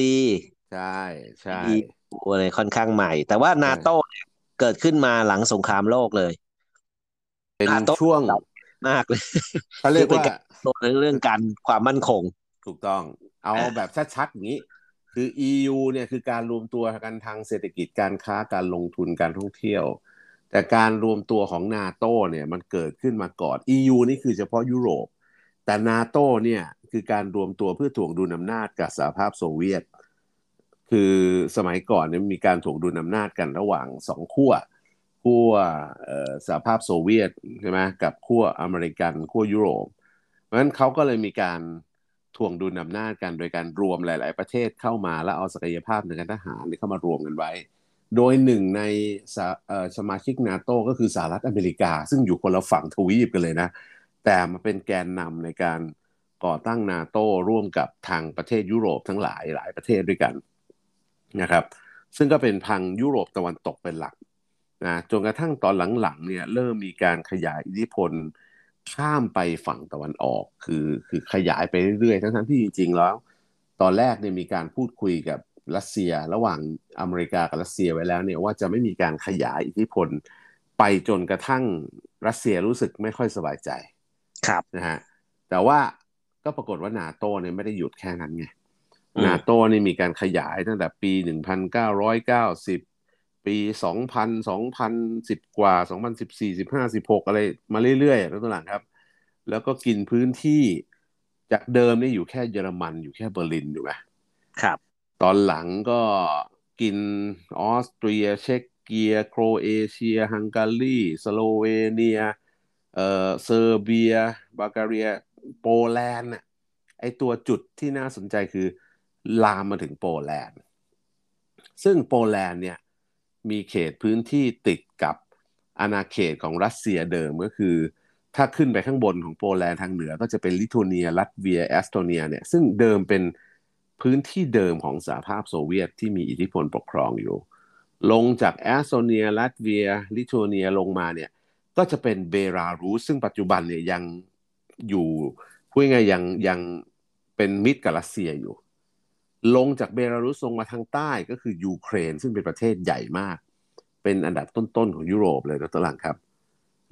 [0.70, 0.96] ใช่
[1.42, 4.26] ใช่ EU อะไรค่อนข้างใหม่ แต่ว่านาโตเนี่ย
[4.61, 6.33] เกิดขึ้นมาหลังสงครามโลกเลย
[7.59, 8.20] เป็นนาโต้ช่วง
[8.88, 9.22] มากเลย
[9.80, 12.22] เขาเรียกคือเป็นว่าการตัวในเรื่องการความมั่นคง
[12.66, 13.02] ถูกต้อง
[13.44, 14.59] เอาอ่าแบบชัดๆอย่างนี้
[15.12, 19.85] คือ EU เนี่ยคือการรวมตัวกันทางเศรษฐกิจการค้าการลงทุนการท่องเที่ยว
[20.50, 25.06] แต่การรวมตัวของนาโตเนี่ยมันเกิดขึ้นมาก่อน EU นี่คือเฉพาะยุโรป
[25.64, 29.83] แต่นาโตเนี่ยคือการรวมตัวเพื่อถ่วงดุลอำนาจกับสหภาพโซเวียต
[30.90, 31.12] คือ
[31.57, 34.53] สมัยก่อนเนี่ยมีการถ่วงดุลอำนาจกันระหว่างสองขั้ว
[35.24, 35.50] ขั้ว
[36.05, 39.87] เอ่อสหภาพโซเวียตใช่ไหมกับขั้วอเมริกันขั้วยุโรป
[40.44, 41.61] เพราะฉะนั้นเขาก็เลยมีการ
[42.37, 47.50] ถ่วงดุลอำนาจกันโดยการรวมหลาย ๆ ประเทศเข้ามาแล้วเอาศักยภาพในการทหารเนี่ยเข้ามารวมกันไว้
[48.16, 48.83] โดยหนึ่งใน
[49.35, 53.68] สาเอ่อสมาชิกนาโตก็คือสหรัฐอเมริกา ซึ่งอยู่คนละฝั่งทวีปกันเลยนะ
[54.24, 55.81] แต่มาเป็นแกนนำในการ
[56.44, 60.35] ก่อตั้งนาโตร่วมกับทางประเทศยุโรปทั้งหลายหลายประเทศด้วยกัน
[61.43, 61.64] นะครับ
[62.16, 64.14] ซึ่งก็เป็นพังยุโรปตะวันตกเป็นหลัก
[64.85, 68.11] นะจนกระทั่งตอนหลังๆเนี่ยเริ่มมีการขยายอิทธิพล
[68.95, 73.14] ข้ามไปฝั่งตะวันออก คือคือขยายไปเรื่อยๆทั้งๆที่จริงๆแล้ว
[73.81, 75.40] ตอนแรกเนี่ยมีการพูดคุยกับ
[75.77, 76.59] รัสเซียระหว่าง
[77.01, 80.09] อเมริกากับรัสเซียไว้แล้วเนี่ยว่าจะไม่มีการขยายอิทธิพล
[80.79, 81.64] ไปจนกระทั่ง
[82.27, 83.71] รัสเซียรู้สึกไม่ค่อยสบายใจ
[84.47, 84.99] ครับนะฮะ
[85.51, 85.79] แต่ว่า
[86.45, 88.60] ก็ปรากฏว่านาโตเนี่ยไม่ได้หยุดแค่นั้นไงอืม
[89.25, 91.12] นาโตนี่มีการขยายตั้งแต่ปี
[92.29, 93.57] 1990 ปี
[93.96, 94.49] 2000
[94.88, 95.75] 2010 กว่า
[96.16, 97.38] 2014 15 16 อะไร
[97.73, 98.83] มาเรื่อยๆแล้วตัวหลังครับ
[99.51, 100.64] แล้วก็กินพื้นที่
[101.53, 103.90] จากเดิมเนี่ยอยู่แค่เยอรมันอยู่แค่เบอร์ลินอยู่ไหม
[104.62, 104.79] ครับ
[105.23, 106.01] ตอนหลังก็
[106.81, 106.96] กิน
[107.61, 112.20] ออสเตรียเช็กเกียโครเอเชีย ฮังการีสโลเวเนีย
[112.94, 114.14] เอ่อเซอร์เบีย
[114.59, 115.09] บัลแกเรีย
[115.61, 116.44] โปแลนด์น่ะ
[117.01, 118.66] ไอตัวจุดที่น่าสนใจคือ
[119.44, 120.59] ลามมาถึงโปแลนด์
[121.85, 122.78] ซึ่งโปแลนด์เนี่ย
[123.50, 125.16] มีเขตพื้นที่ติดกับ
[125.80, 127.76] อาณาเขตของรัสเซียเดิมก็คือ
[128.37, 133.22] ถ้าขึ้นไปข้างบนของโปแลนด์ทางเหนือก็จะเป็นลิทัวเนีย ลัตเวีย เอสโตเนียเนี่ยซึ่งเดิมเป็น
[134.02, 137.37] พื้นที่เดิมของสหภาพโซเวียตที่มีอิทธิพลปกครองอยู่
[138.12, 141.30] ลงจากเอสโตเนีย ลัตเวีย ลิทัวเนียลงมาเนี่ย
[141.76, 144.02] ก็จะเป็นเบลารุสซึ่งปัจจุบันเนี่ยยัง
[144.88, 145.09] อยู่
[145.70, 146.59] พูดง่ายยังยัง
[147.37, 148.54] เป็นมิตรกับรัสเซียอยู่
[149.57, 153.37] ลงจากเบลารุสลงมาทางใต้ก็คือยูเครน ซึ่งเป็นประเทศใหญ่มาก
[154.03, 156.16] เป็นอันดับต้นๆของยุโรปเลยนะตลังครับ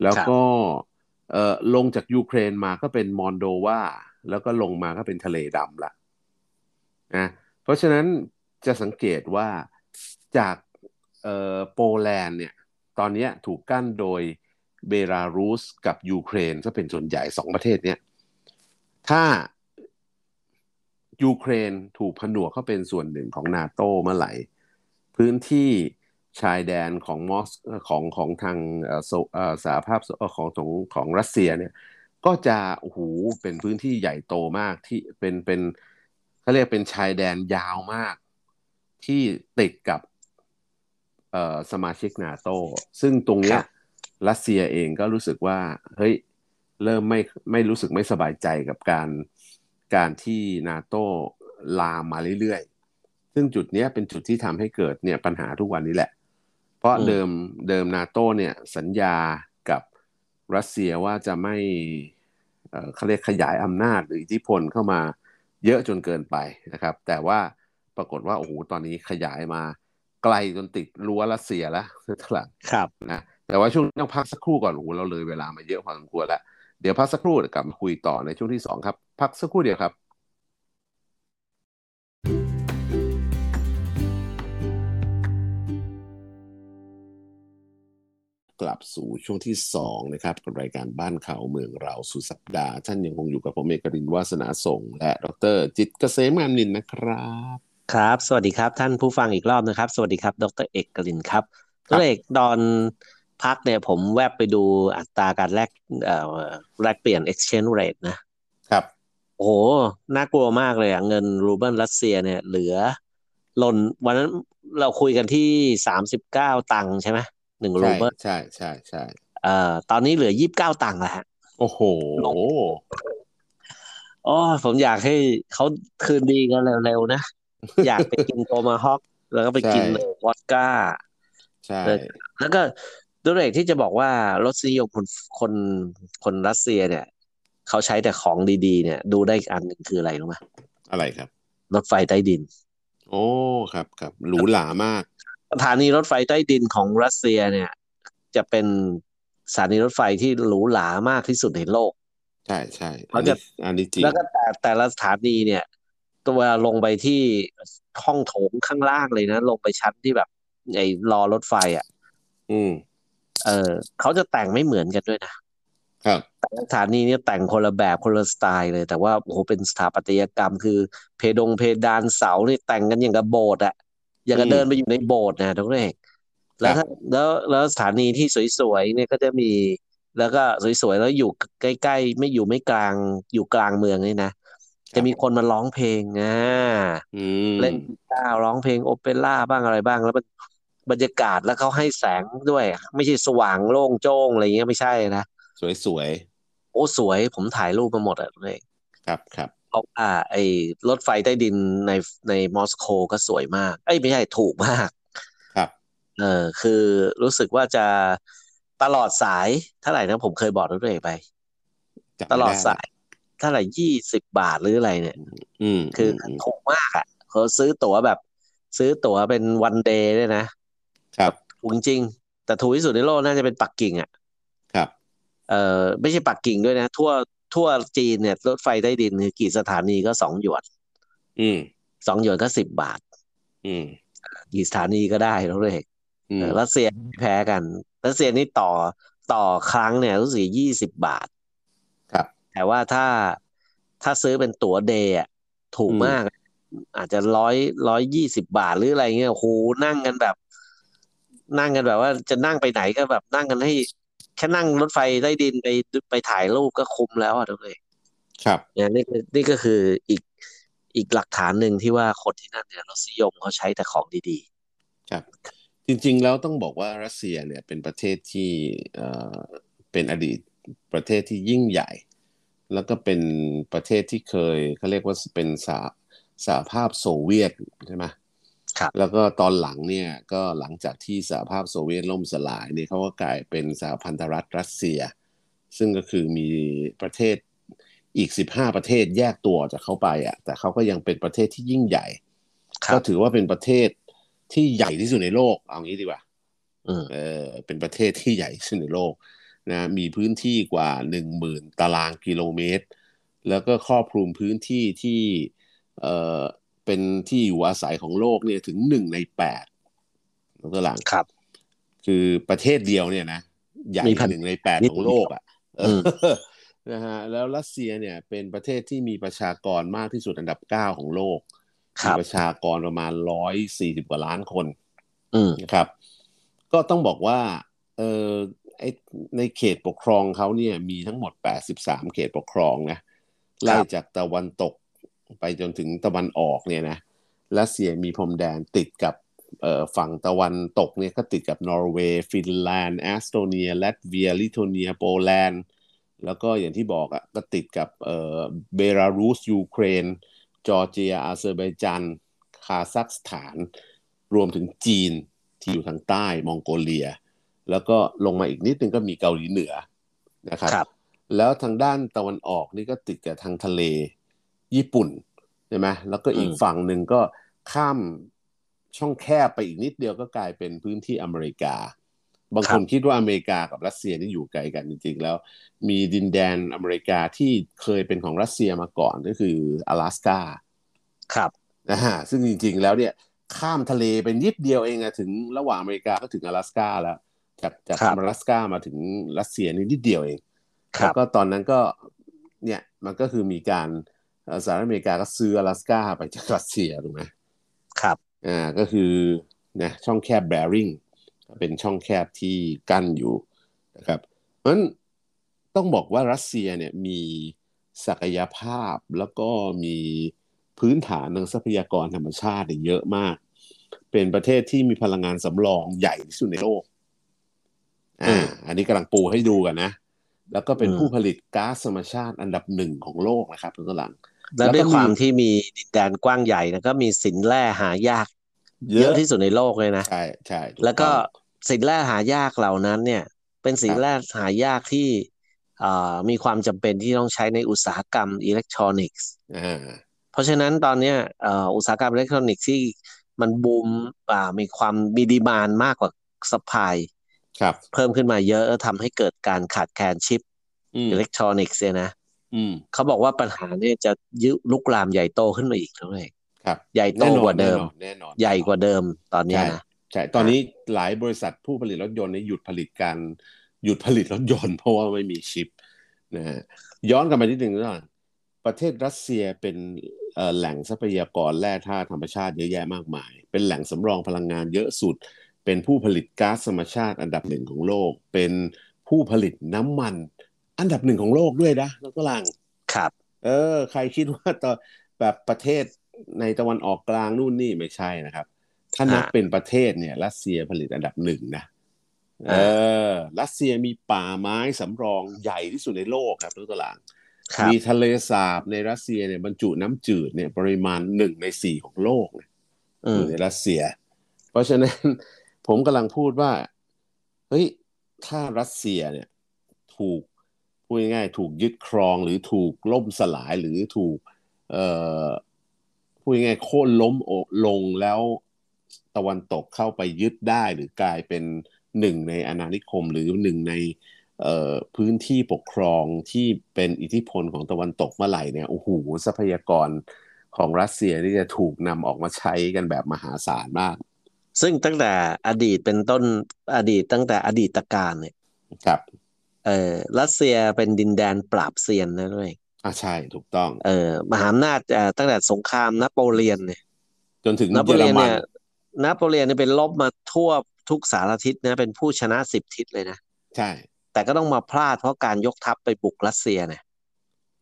[0.02, 0.40] แล้วก็
[1.32, 3.80] เอ่อลงจากยูเครนมาก็เป็นมอลโดวา
[4.30, 5.92] แล้วก็ลงมาก็เป็นทะเลดำละ
[7.16, 7.26] นะ
[7.62, 8.06] เพราะฉะนั้น
[8.66, 9.48] จะสังเกตว่า
[10.38, 10.56] จาก
[11.22, 12.54] เอ่อโปแลนด์เนี่ย
[12.98, 14.22] ตอนนี้ถูกกั้นโดย
[14.88, 17.98] เบลารุสกับยูเครนก็เป็นส่วนใหญ่สองประเทศเนี้ย
[19.10, 19.22] ถ้า
[21.24, 24.32] ยูเครนถูกผนวกเข้าเป็นส่วนหนึ่งของนาโตเมื่อไหร่
[25.16, 25.70] พื้นที่
[26.40, 27.50] ชายแดนของมอส
[27.88, 28.58] ของของทาง
[29.64, 30.00] สหภาพ
[30.36, 31.72] ของของของรัสเซียเนี่ย
[32.26, 32.98] ก็จะโอ้โห
[33.42, 35.60] เป็นพื้นที่ใหญ่โตมากที่เป็นเป็น
[36.42, 38.14] เขาเรียกเป็นชายแดนยาวมาก
[39.06, 39.22] ที่
[39.60, 40.00] ติดกับ
[41.72, 42.48] สมาชิกนาโต
[43.00, 43.60] ซึ่งตรงเนี้ย
[44.28, 45.58] รัสเซียเองก็รู้สึกว่า
[45.96, 46.14] เฮ้ย
[46.84, 47.20] เริ่มไม่
[47.52, 49.08] ไม่รู้สึกไม่สบายใจกับการ
[49.94, 50.94] การที่นาโต
[51.80, 56.10] ลามมาเรื่อยๆ ซึ่งจุดนี้เป็นจุดที่ทำให้เกิดเนี่ยปัญหาทุกวันนี้แหละ
[56.78, 57.28] เพราะเดิม
[57.68, 59.16] เดิมนาโตเนี่ยสัญญา
[59.70, 59.82] กับ
[60.56, 61.56] รัสเซียว่าจะไม่
[62.94, 65.00] เขาเรียกขยายอำนาจหรืออิทธิพลเข้ามา
[65.64, 66.36] เยอะจนเกินไป
[66.72, 67.38] นะครับ แต่ว่า
[67.96, 69.62] ปรากฏว่าโอ้โหตอนนี้ขยายมา
[70.24, 71.86] ไกลจนติดรั้วรัสเซียแล้ว
[72.24, 76.42] ทลังครับนะแต่ว่าช่วงต้องพักสักครู่ก่อนโอ้โหเราเลยเวลามาเยอะพอสมควรแล้ว
[76.80, 79.92] เดี๋ยวพักสักครู่กลับมาคุยต่อในช่วงที่สองครับ พักสักครู่เดียวครับ
[88.62, 97.58] กลับสู่ช่วงที่สองนะครับกับรายการบ้านเขาเมืองเราสุดสัปดาห์ ท่านยังคงอยู่กับผมเอกรินวาสนาส่ง และดรจิตเกษมงามนินนะครับ
[97.92, 101.44] ครับ สวัสดีครับท่านผู้ฟังอีกรอบนะครับ สวัสดีครับ ดรเอกกรินครับ
[101.90, 102.60] ดรเอกดอน
[103.44, 104.62] พักเนี่ยผมแวบไปดู
[104.96, 105.70] อัตราการแลก
[106.04, 106.34] เอ่อ
[106.82, 108.16] แลกเปลี่ยน exchange rate นะ
[108.70, 108.84] ครับ
[109.36, 109.52] โอ้โห
[110.16, 112.74] น่ากลัวมากเลยอะเงินรูเบิลรัสเซียเนี่ยเหลือ
[113.58, 114.28] หล่นวันนั้น
[114.80, 115.48] เราคุยกันที่
[115.86, 117.18] สามสิบเก้าตังค์ใช่ไหม
[117.60, 119.02] หนึ่งรูเบิลใช่ใช่ใช่
[119.42, 121.24] เอ่อตอนนี้เหลือยี่บเก้าตังค์แล้วฮะ
[121.58, 121.80] โอ้โห
[124.26, 125.14] อ๋อผมอยากให้
[125.54, 125.64] เขา
[126.04, 127.20] คืนดีกันเร็วๆนะ
[127.86, 129.00] อยากไปกินโตมาฮอก
[129.34, 129.84] แล้วก็ไปกิน
[130.24, 130.68] วอดก้า
[131.66, 131.80] ใช่
[132.40, 132.60] แล้วก็
[133.28, 134.10] ตัวเลขที่จะบอกว่า
[134.44, 135.06] รสนิยมคน
[135.40, 135.52] คน
[136.24, 137.04] คนรัสเซียเนี่ย
[137.68, 140.34] เขาใช้แต่ของดีๆ เนี่ย ดูได้อีกอันหนึ่งคืออะไรรู้ไหม
[140.90, 141.28] อะไรครับ
[141.74, 142.40] รถไฟใต้ดิน
[143.10, 143.24] โอ้
[143.72, 145.02] ครับครับหรูหรามาก
[145.52, 147.70] สถานีรถไฟใต้ดินของรัสเซียเนี่ย
[148.36, 148.66] จะเป็น
[149.52, 151.92] สถานีรถไฟที่หรูหรามากที่สุดในโลก
[152.46, 155.64] ใช่ใช่เขาจะอันนี้จริงแล้วก็แต่แต่ละสถานีเนี่ย
[156.28, 157.20] ตัวลงไปที่
[158.04, 160.28] ห้องโถงข้างล่างเลยนะ ลงไปชั้นที่แบบ
[160.74, 161.86] ไอ้รอรถไฟอะ
[162.52, 162.70] อืม
[163.46, 163.70] เออ
[164.00, 165.32] เขาจะแต่งไม่เหมือนกันด้วยนะ
[166.06, 170.78] ครับแต่สถานีนี้แต่งคนละแบบคนละสไตล์เลย แต่ว่าโอ้โหเป็นสถาปัตยกรรม คือ
[171.18, 173.74] เพดงเพดานเสานี่แต่งกันอย่างกับโบสถ์อะ
[174.26, 175.90] อย่างกับเดินไปอยู่ในโบสถ์นะทุกเรื่อง
[176.60, 178.26] แล้วถ้าแล้วแล้วสถานีที่
[178.58, 179.50] สวยๆเนี่ยก็จะมี
[180.18, 180.42] แล้วก็
[180.82, 182.94] สวยๆแล้วอยู่ใกล้ๆ ไม่อยู่ไม่กลาง
[183.34, 184.30] อยู่กลางเมืองนี่นะ
[184.94, 186.36] จะมีคนมาร้องเพลงอ่า
[187.60, 190.24] เล่นกีตาร์ร้องเพลงโอเปร่าบ้างอะไรบ้าง แล้วมัน
[190.90, 192.64] บรรยากาศแล้วเขาให้แสงด้วย
[192.96, 195.24] ไม่ใช่สว่างโล่งโจ้งอะไรเงี้ยไม่ใช่นะ
[195.60, 196.08] สวยสวย
[196.72, 198.58] โอ้สวยผมถ่ายรูปมาหมดอะเลย
[199.06, 200.42] ครับครับเพราะอ่า ไอ้
[200.88, 201.92] รถไฟใต้ดินใน
[202.28, 204.88] ในมอสโกก็สวยมาก เอ้ยไม่ใช่ถูกมาก
[205.56, 205.68] ครับ
[206.20, 206.82] เออคือ
[207.22, 207.86] รู้สึกว่าจะ
[208.82, 209.48] ตลอดสาย
[209.82, 211.10] เท่าไหร่นะผมเคยบอกรถเอกไป
[212.32, 212.84] ตลอดสาย
[213.38, 215.16] เท่าไหร่ยี่สิบบาทหรืออะไรเนี่ย
[215.62, 216.10] อืมคือ
[216.44, 218.18] ถูกมากอะเขาซื้อตั๋วแบบ
[218.78, 220.44] ซื้อตั๋วเป็นวันเดย์ด้วยนะ
[221.18, 222.00] ครับถูกจริง
[222.46, 224.10] แต่ถูกที่สุดในโลกน่าจะเป็นปักกิ่งอะ
[224.74, 224.88] ครับ
[225.50, 227.10] เอ่อไม่ใช่ปักกิ่งด้วยนะ ทั่ว
[227.54, 230.62] ทั่วจีนเนี่ยรถไฟใต้ดินคือกี่สถานีก็สองหยวน
[231.40, 231.58] อืม
[232.06, 233.00] สองหยวนก็สิบบาท
[233.66, 233.84] อืม
[234.54, 235.78] กี่สถานีก็ได้เราเลย
[236.60, 236.88] รัสเซีย
[237.20, 237.62] แพ้กัน
[238.06, 238.70] รัสเซียนี่ต่อ
[239.32, 241.26] ต่อครั้งเนี่ยรู้สึกยี่สิบบาท
[242.12, 243.06] ครับ แต่ว่าถ้า
[244.02, 245.14] ถ้าซื้อเป็นตั๋วเดย์
[245.76, 246.22] ถูกมาก
[246.96, 247.54] อาจจะร้อย
[247.88, 249.46] ร้อยยี่สิบาทหรืออะไรเงี้ยโอ้โห
[249.84, 250.34] นั่งกันแบบ
[251.58, 253.74] นั่งกันแบบว่าจะนั่งไปไหนก็แบบนั่งกันให้
[254.36, 255.68] แค่นั่งรถไฟใต้ดินไป
[256.10, 257.76] ไปถ่ายรูปก็คุ้มแล้วอะทุกเลย
[258.44, 259.80] ครับเนี่ยนี่นี่ก็คือ
[260.10, 260.22] อีก
[260.96, 265.24] อีกหลักฐานหนึ่งที่ว่าคนที่นั่นเนี่ยรสนิยมเขาใช้แต่ของดีๆ ครับ
[265.86, 268.50] จริงๆแล้วต้องบอกว่ารัสเซียเนี่ยเป็นประเทศที่
[268.96, 269.36] เอ่อ
[269.92, 270.38] เป็นอดีต
[270.92, 271.90] ประเทศที่ยิ่งใหญ่
[272.74, 273.20] แล้วก็เป็น
[273.72, 275.78] ประเทศที่เคยเขาเรียกว่าเป็นสา
[276.46, 277.52] สหภาพโซเวียต
[277.86, 278.04] ใช่ไหม
[278.98, 285.00] แล้วก็ตอนหลังเนี่ยก็หลังจากที่สหภาพโซเวียตล่มสลายเนี่ยเขาก็กลายเป็นสหพันธรัฐรัสเซีย
[285.78, 286.48] ซึ่งก็คือมี
[287.00, 287.36] ประเทศ
[288.18, 292.06] อีกสิบห้าประเทศแยกตัวจากเขาไปอะแต่เขาก็ยังเป็นประเทศที่ยิ่งใหญ่
[292.84, 293.88] ครับก็ถือว่าเป็นประเทศ
[294.52, 296.20] ที่ใหญ่ที่สุดในโลกเอางี้ดีกว่า
[296.88, 299.12] อืมเออเป็นประเทศที่ใหญ่ที่สุดในโลก
[299.70, 302.86] นะมีพื้นที่กว่าหนึ่งหมื่นตารางกิโลเมตร
[303.48, 305.20] แล้วก็ครอบคลุมพื้นที่ที่
[306.88, 309.64] เออเป็นที่อยู่อาศัยของโลกเนี่ยถึงหนึ่งในแปด
[310.60, 311.26] ตัวหลังครับ
[312.06, 313.40] คือประเทศเดียวเนี่ยนะ
[313.92, 315.42] ใหญ่มีพันหนึ่งในแปดนิดของโลกอะ
[315.78, 316.00] เออือม
[316.92, 321.40] นะฮะแล้วรัสเซียเนี่ยเป็นประเทศที่มีประชากรมากที่สุดอันดับเก้าของโลก
[322.00, 324.66] คมีรับประชากรประมาณร้อยสี่สิบกว่าล้านคน
[325.34, 325.86] อืมนะครับ
[326.72, 327.40] ก็ต้องบอกว่า
[327.96, 328.32] เออ
[328.78, 328.84] ไอ
[329.36, 331.32] ในเขตปกครองเขาเนี่ยมีทั้งหมด
[331.72, 332.98] 83เขตปกครองนะ
[333.64, 334.74] ไล่จากตะวันตก
[335.40, 336.98] ไปจนถึงตะวันออกเนี่ยนะ
[337.58, 339.14] รัสเซียมีพรมแดนติดกับ
[339.62, 345.62] เอ่อฝั่งตะวันตกเนี่ยก็ติดกับนอร์เวย์ฟินแลนด์เอสโตเนียลัตเวียลิทัวเนียโปแลนด์
[346.24, 348.38] แล้วก็อย่างที่บอกอะก็ติดกับเอ่อ
[348.76, 350.04] เบลารุสยูเครน
[350.68, 352.02] จอร์เจียอาเซอร์ไบจาน
[352.66, 353.56] คาซัคสถาน
[354.34, 355.12] รวมถึงจีน
[355.60, 357.08] ที่อยู่ทางใต้มองโกเลีย
[357.70, 359.72] แล้วก็ลงมาอีกนิดนึงก็มีเกาหลีเหนือ
[360.50, 360.88] นะครับครับ
[361.36, 363.82] แล้วทางด้านตะวันออกนี่ก็ติดกับทางทะเล
[364.75, 365.09] ญี่ปุ่น
[365.67, 367.21] ใช่ไหมแล้วก็อีก อืม ฝั่งหนึ่งก็
[367.71, 367.97] ข้าม
[368.97, 371.75] ช่องแคบไปอีกนิดเดียวก็กลายเป็นพื้นที่อเมริกา
[372.55, 375.35] บางคนคิดว่าอเมริกากับรัสเซียนี่อยู่ไกลกันจริงๆแล้ว
[375.89, 377.51] มีดินแดนอเมริกาที่
[377.81, 379.57] เคยเป็นของรัสเซียมาก่อนก็คือ
[379.89, 380.39] 阿拉斯กา
[381.33, 381.51] ครับ
[381.91, 383.13] นะฮะซึ่งจริงๆแล้วเนี่ย
[383.57, 387.17] ข้ามทะเลไปนิดเดียวเองอะถึงระหว่างอเมริกาก็ถึง阿拉斯กาแล้ว
[387.61, 388.97] จากจาก ครับ 阿拉斯กามาถึง
[389.39, 390.39] รัสเซียนี่นิดเดียวเอง
[390.97, 391.79] ค แล้ รั ว บ ก็ตอนนั้นก็
[392.65, 394.16] เนี่ยมันก็คือมีการเอ่อ
[394.64, 397.22] สหรัฐอเมริกาก็ซื้ออลาสก้าไปจากรัสเซียถูกไหม
[398.00, 399.12] ครับอ่าก็คือ
[399.82, 400.88] นะช่องแคบแบริ่ง
[401.60, 402.56] เป็นช่องแคบที่
[402.90, 403.34] กั้นอยู่
[403.96, 404.20] นะครับ
[404.58, 404.84] เพราะนั้น
[405.76, 407.20] ต้องบอกว่ารัสเซียเนี่ยมี
[408.06, 409.48] ศักยภาพแล้วก็
[409.84, 409.98] มี
[410.78, 413.36] พื้นฐานทางทรัพยากรธรรมชาติเยอะมาก
[414.12, 416.82] เป็นประเทศที่มีพลังงานสำรองใหญ่ที่สุดในโลก
[418.22, 419.90] อ่าอันนี้กำลังปูให้ดูกันนะ
[420.52, 424.12] แล้วก็เป็นผู้ผลิตก๊าซธรรมชาติอันดับหนึ่งของโลกนะครับทุกท่านหลัง
[424.56, 428.26] แล้วแล้วก็ด้วยความมีที่มีดินแดนกว้างใหญ่แล้วก็มีสินแร่หายาก
[428.98, 431.12] เยอะที่สุดในโลกเลยนะใช่ใช่ถูแล้วก็ต้อง
[431.70, 433.22] สินแร่หายากเหล่านั้นเนี่ย
[433.62, 435.08] เป็นสินแร่หายากที่
[435.80, 442.80] เอ่อมีความจำเป็นที่ต้องใช้ในอุตสาหกรรมอิเล็กทรอนิกส์อ่าเพราะฉะนั้นตอนเนี้ยเอ่ออุตสาหกรรมอิเล็กทรอนิกส์ที่
[443.40, 443.88] มันบูม
[444.32, 446.10] อ่ามีความมี demand มากกว่า
[446.52, 446.96] supply
[447.60, 450.40] ครับเพิ่มขึ้นมาเยอะทำให้เกิดการขาดแคลนชิป
[450.96, 452.17] อืมอิเล็กทรอนิกส์เนี่ยนะอืม
[452.92, 456.24] เขาบอกว่าปัญหาเนี่ยจะยุลุกลามใหญ่โตขึ้นมาอีกด้วย
[456.64, 459.02] ครับใหญ่โตแน่นอนกว่าเดิมแน่นอนใหญ่กว่าเดิม
[459.34, 459.82] ตอนเนี้ยใช่นะ
[460.12, 460.58] ใช่ตอนนี้
[460.94, 463.16] หลายบริษัทผู้ผลิตรถยนต์เนี่ยหยุดผลิตการ
[463.84, 465.68] หยุดผลิตรถยนต์เพราะว่าไม่มีชิป
[466.36, 466.60] นะฮะ
[467.10, 468.02] ย้อนกลับมานิดหนึ่งก่อน
[468.66, 469.76] ประเทศรัสเซียเป็น
[470.34, 475.16] เอ่อแหล่งทรัพยากรแร่ธาตุธรรมชาติเยอะแยะมากมาย เป็นแหล่งสำรองพลังงานเยอะสุด
[475.64, 478.52] เป็นผู้ผลิตก๊าซธรรมชาติอันดับหนึ่งของโลก เป็น
[479.08, 480.14] ผู้ผลิตน้ำมัน
[480.78, 482.44] อันดับหนึ่งของโลกด้วยนะแล้วก็ลัง
[482.92, 483.12] ครับ
[483.44, 484.76] เออ ใครคิดว่าตอน
[485.20, 485.84] แบบประเทศ
[486.40, 488.46] ในตะวันออกกลางนู่นนี่ไม่ใช่นะครับ
[488.94, 491.64] ถ้านับอ่าเป็นประเทศเนี่ย รัสเซียผลิตอันดับหนึ่งนะ
[492.48, 496.98] เออ่าอรัสเซียมีป่าไม้สำรองใหญ่ที่สุดในโลกครับทุกตาราง
[497.56, 502.48] ครับมีทะเลสาบในรัสเซียเนี่ยบรรจุน้ำจืดเนี่ยปริมาณหนึ่งในสี่ของโลกนะ
[503.06, 503.82] อือมยู่ในรัสเซีย
[504.50, 504.94] เพราะฉะนั้น
[505.66, 506.52] ผมกำลังพูดว่า
[507.50, 507.66] เฮ้ย
[508.26, 509.28] ถ้ารัสเซียเนี่ย
[509.96, 510.22] ถูก
[510.88, 514.18] พูดง่ายๆถูกยึดครองหรือถูกล่มสลายหรือถูก
[514.72, 514.86] เอ่
[515.24, 515.26] อ
[516.20, 517.30] พูดง่ายๆโค่นล้มโอ
[517.66, 518.20] ลงแล้ว
[519.16, 521.42] ตะวันตกเข้าไปยึดได้หรือกลายเป็น
[522.00, 523.74] หนึ่งในอาณานิคม หรือหนึ่งใน
[524.42, 528.88] เอ่อพื้นที่ปกครองที่เป็นอิทธิพลของตะวันตกเมื่อไหร่เนี่ยโอ้โห
[529.24, 529.88] ทรัพยากร
[530.56, 533.96] ของรัสเซียนี่จะถูกนำออกมาใช้กันแบบมหาศาลมาก
[534.60, 535.12] ซึ่งตั้งแต่
[535.48, 536.22] อดีตเป็นต้น
[536.76, 538.34] อดีตตั้งแต่อดีตการเนี่ย
[538.86, 539.00] ครับ
[539.68, 542.50] เออรัสเซียเป็นดินแดนปราบเซียนนะด้วย
[542.84, 546.80] อ่าใช่ถูกต้อง เออมหาอำนาจเอ่อตั้งแต่สงครามนโปเลียนเนี่ย
[547.44, 548.38] จนถึงนโปเยอรเลียนมัเนี่ย
[549.04, 550.50] นโปเลียนเนี่ยเป็นลบมาทั่ว
[550.90, 553.18] ทุกสารทิศนะเป็นผู้ชนะสิบทิศเลยนะ
[553.56, 553.70] ใช่
[554.12, 556.82] แต่ก็ต้องมาพลาดเพราะการยกทัพไปบุกรัสเซียเนี่ย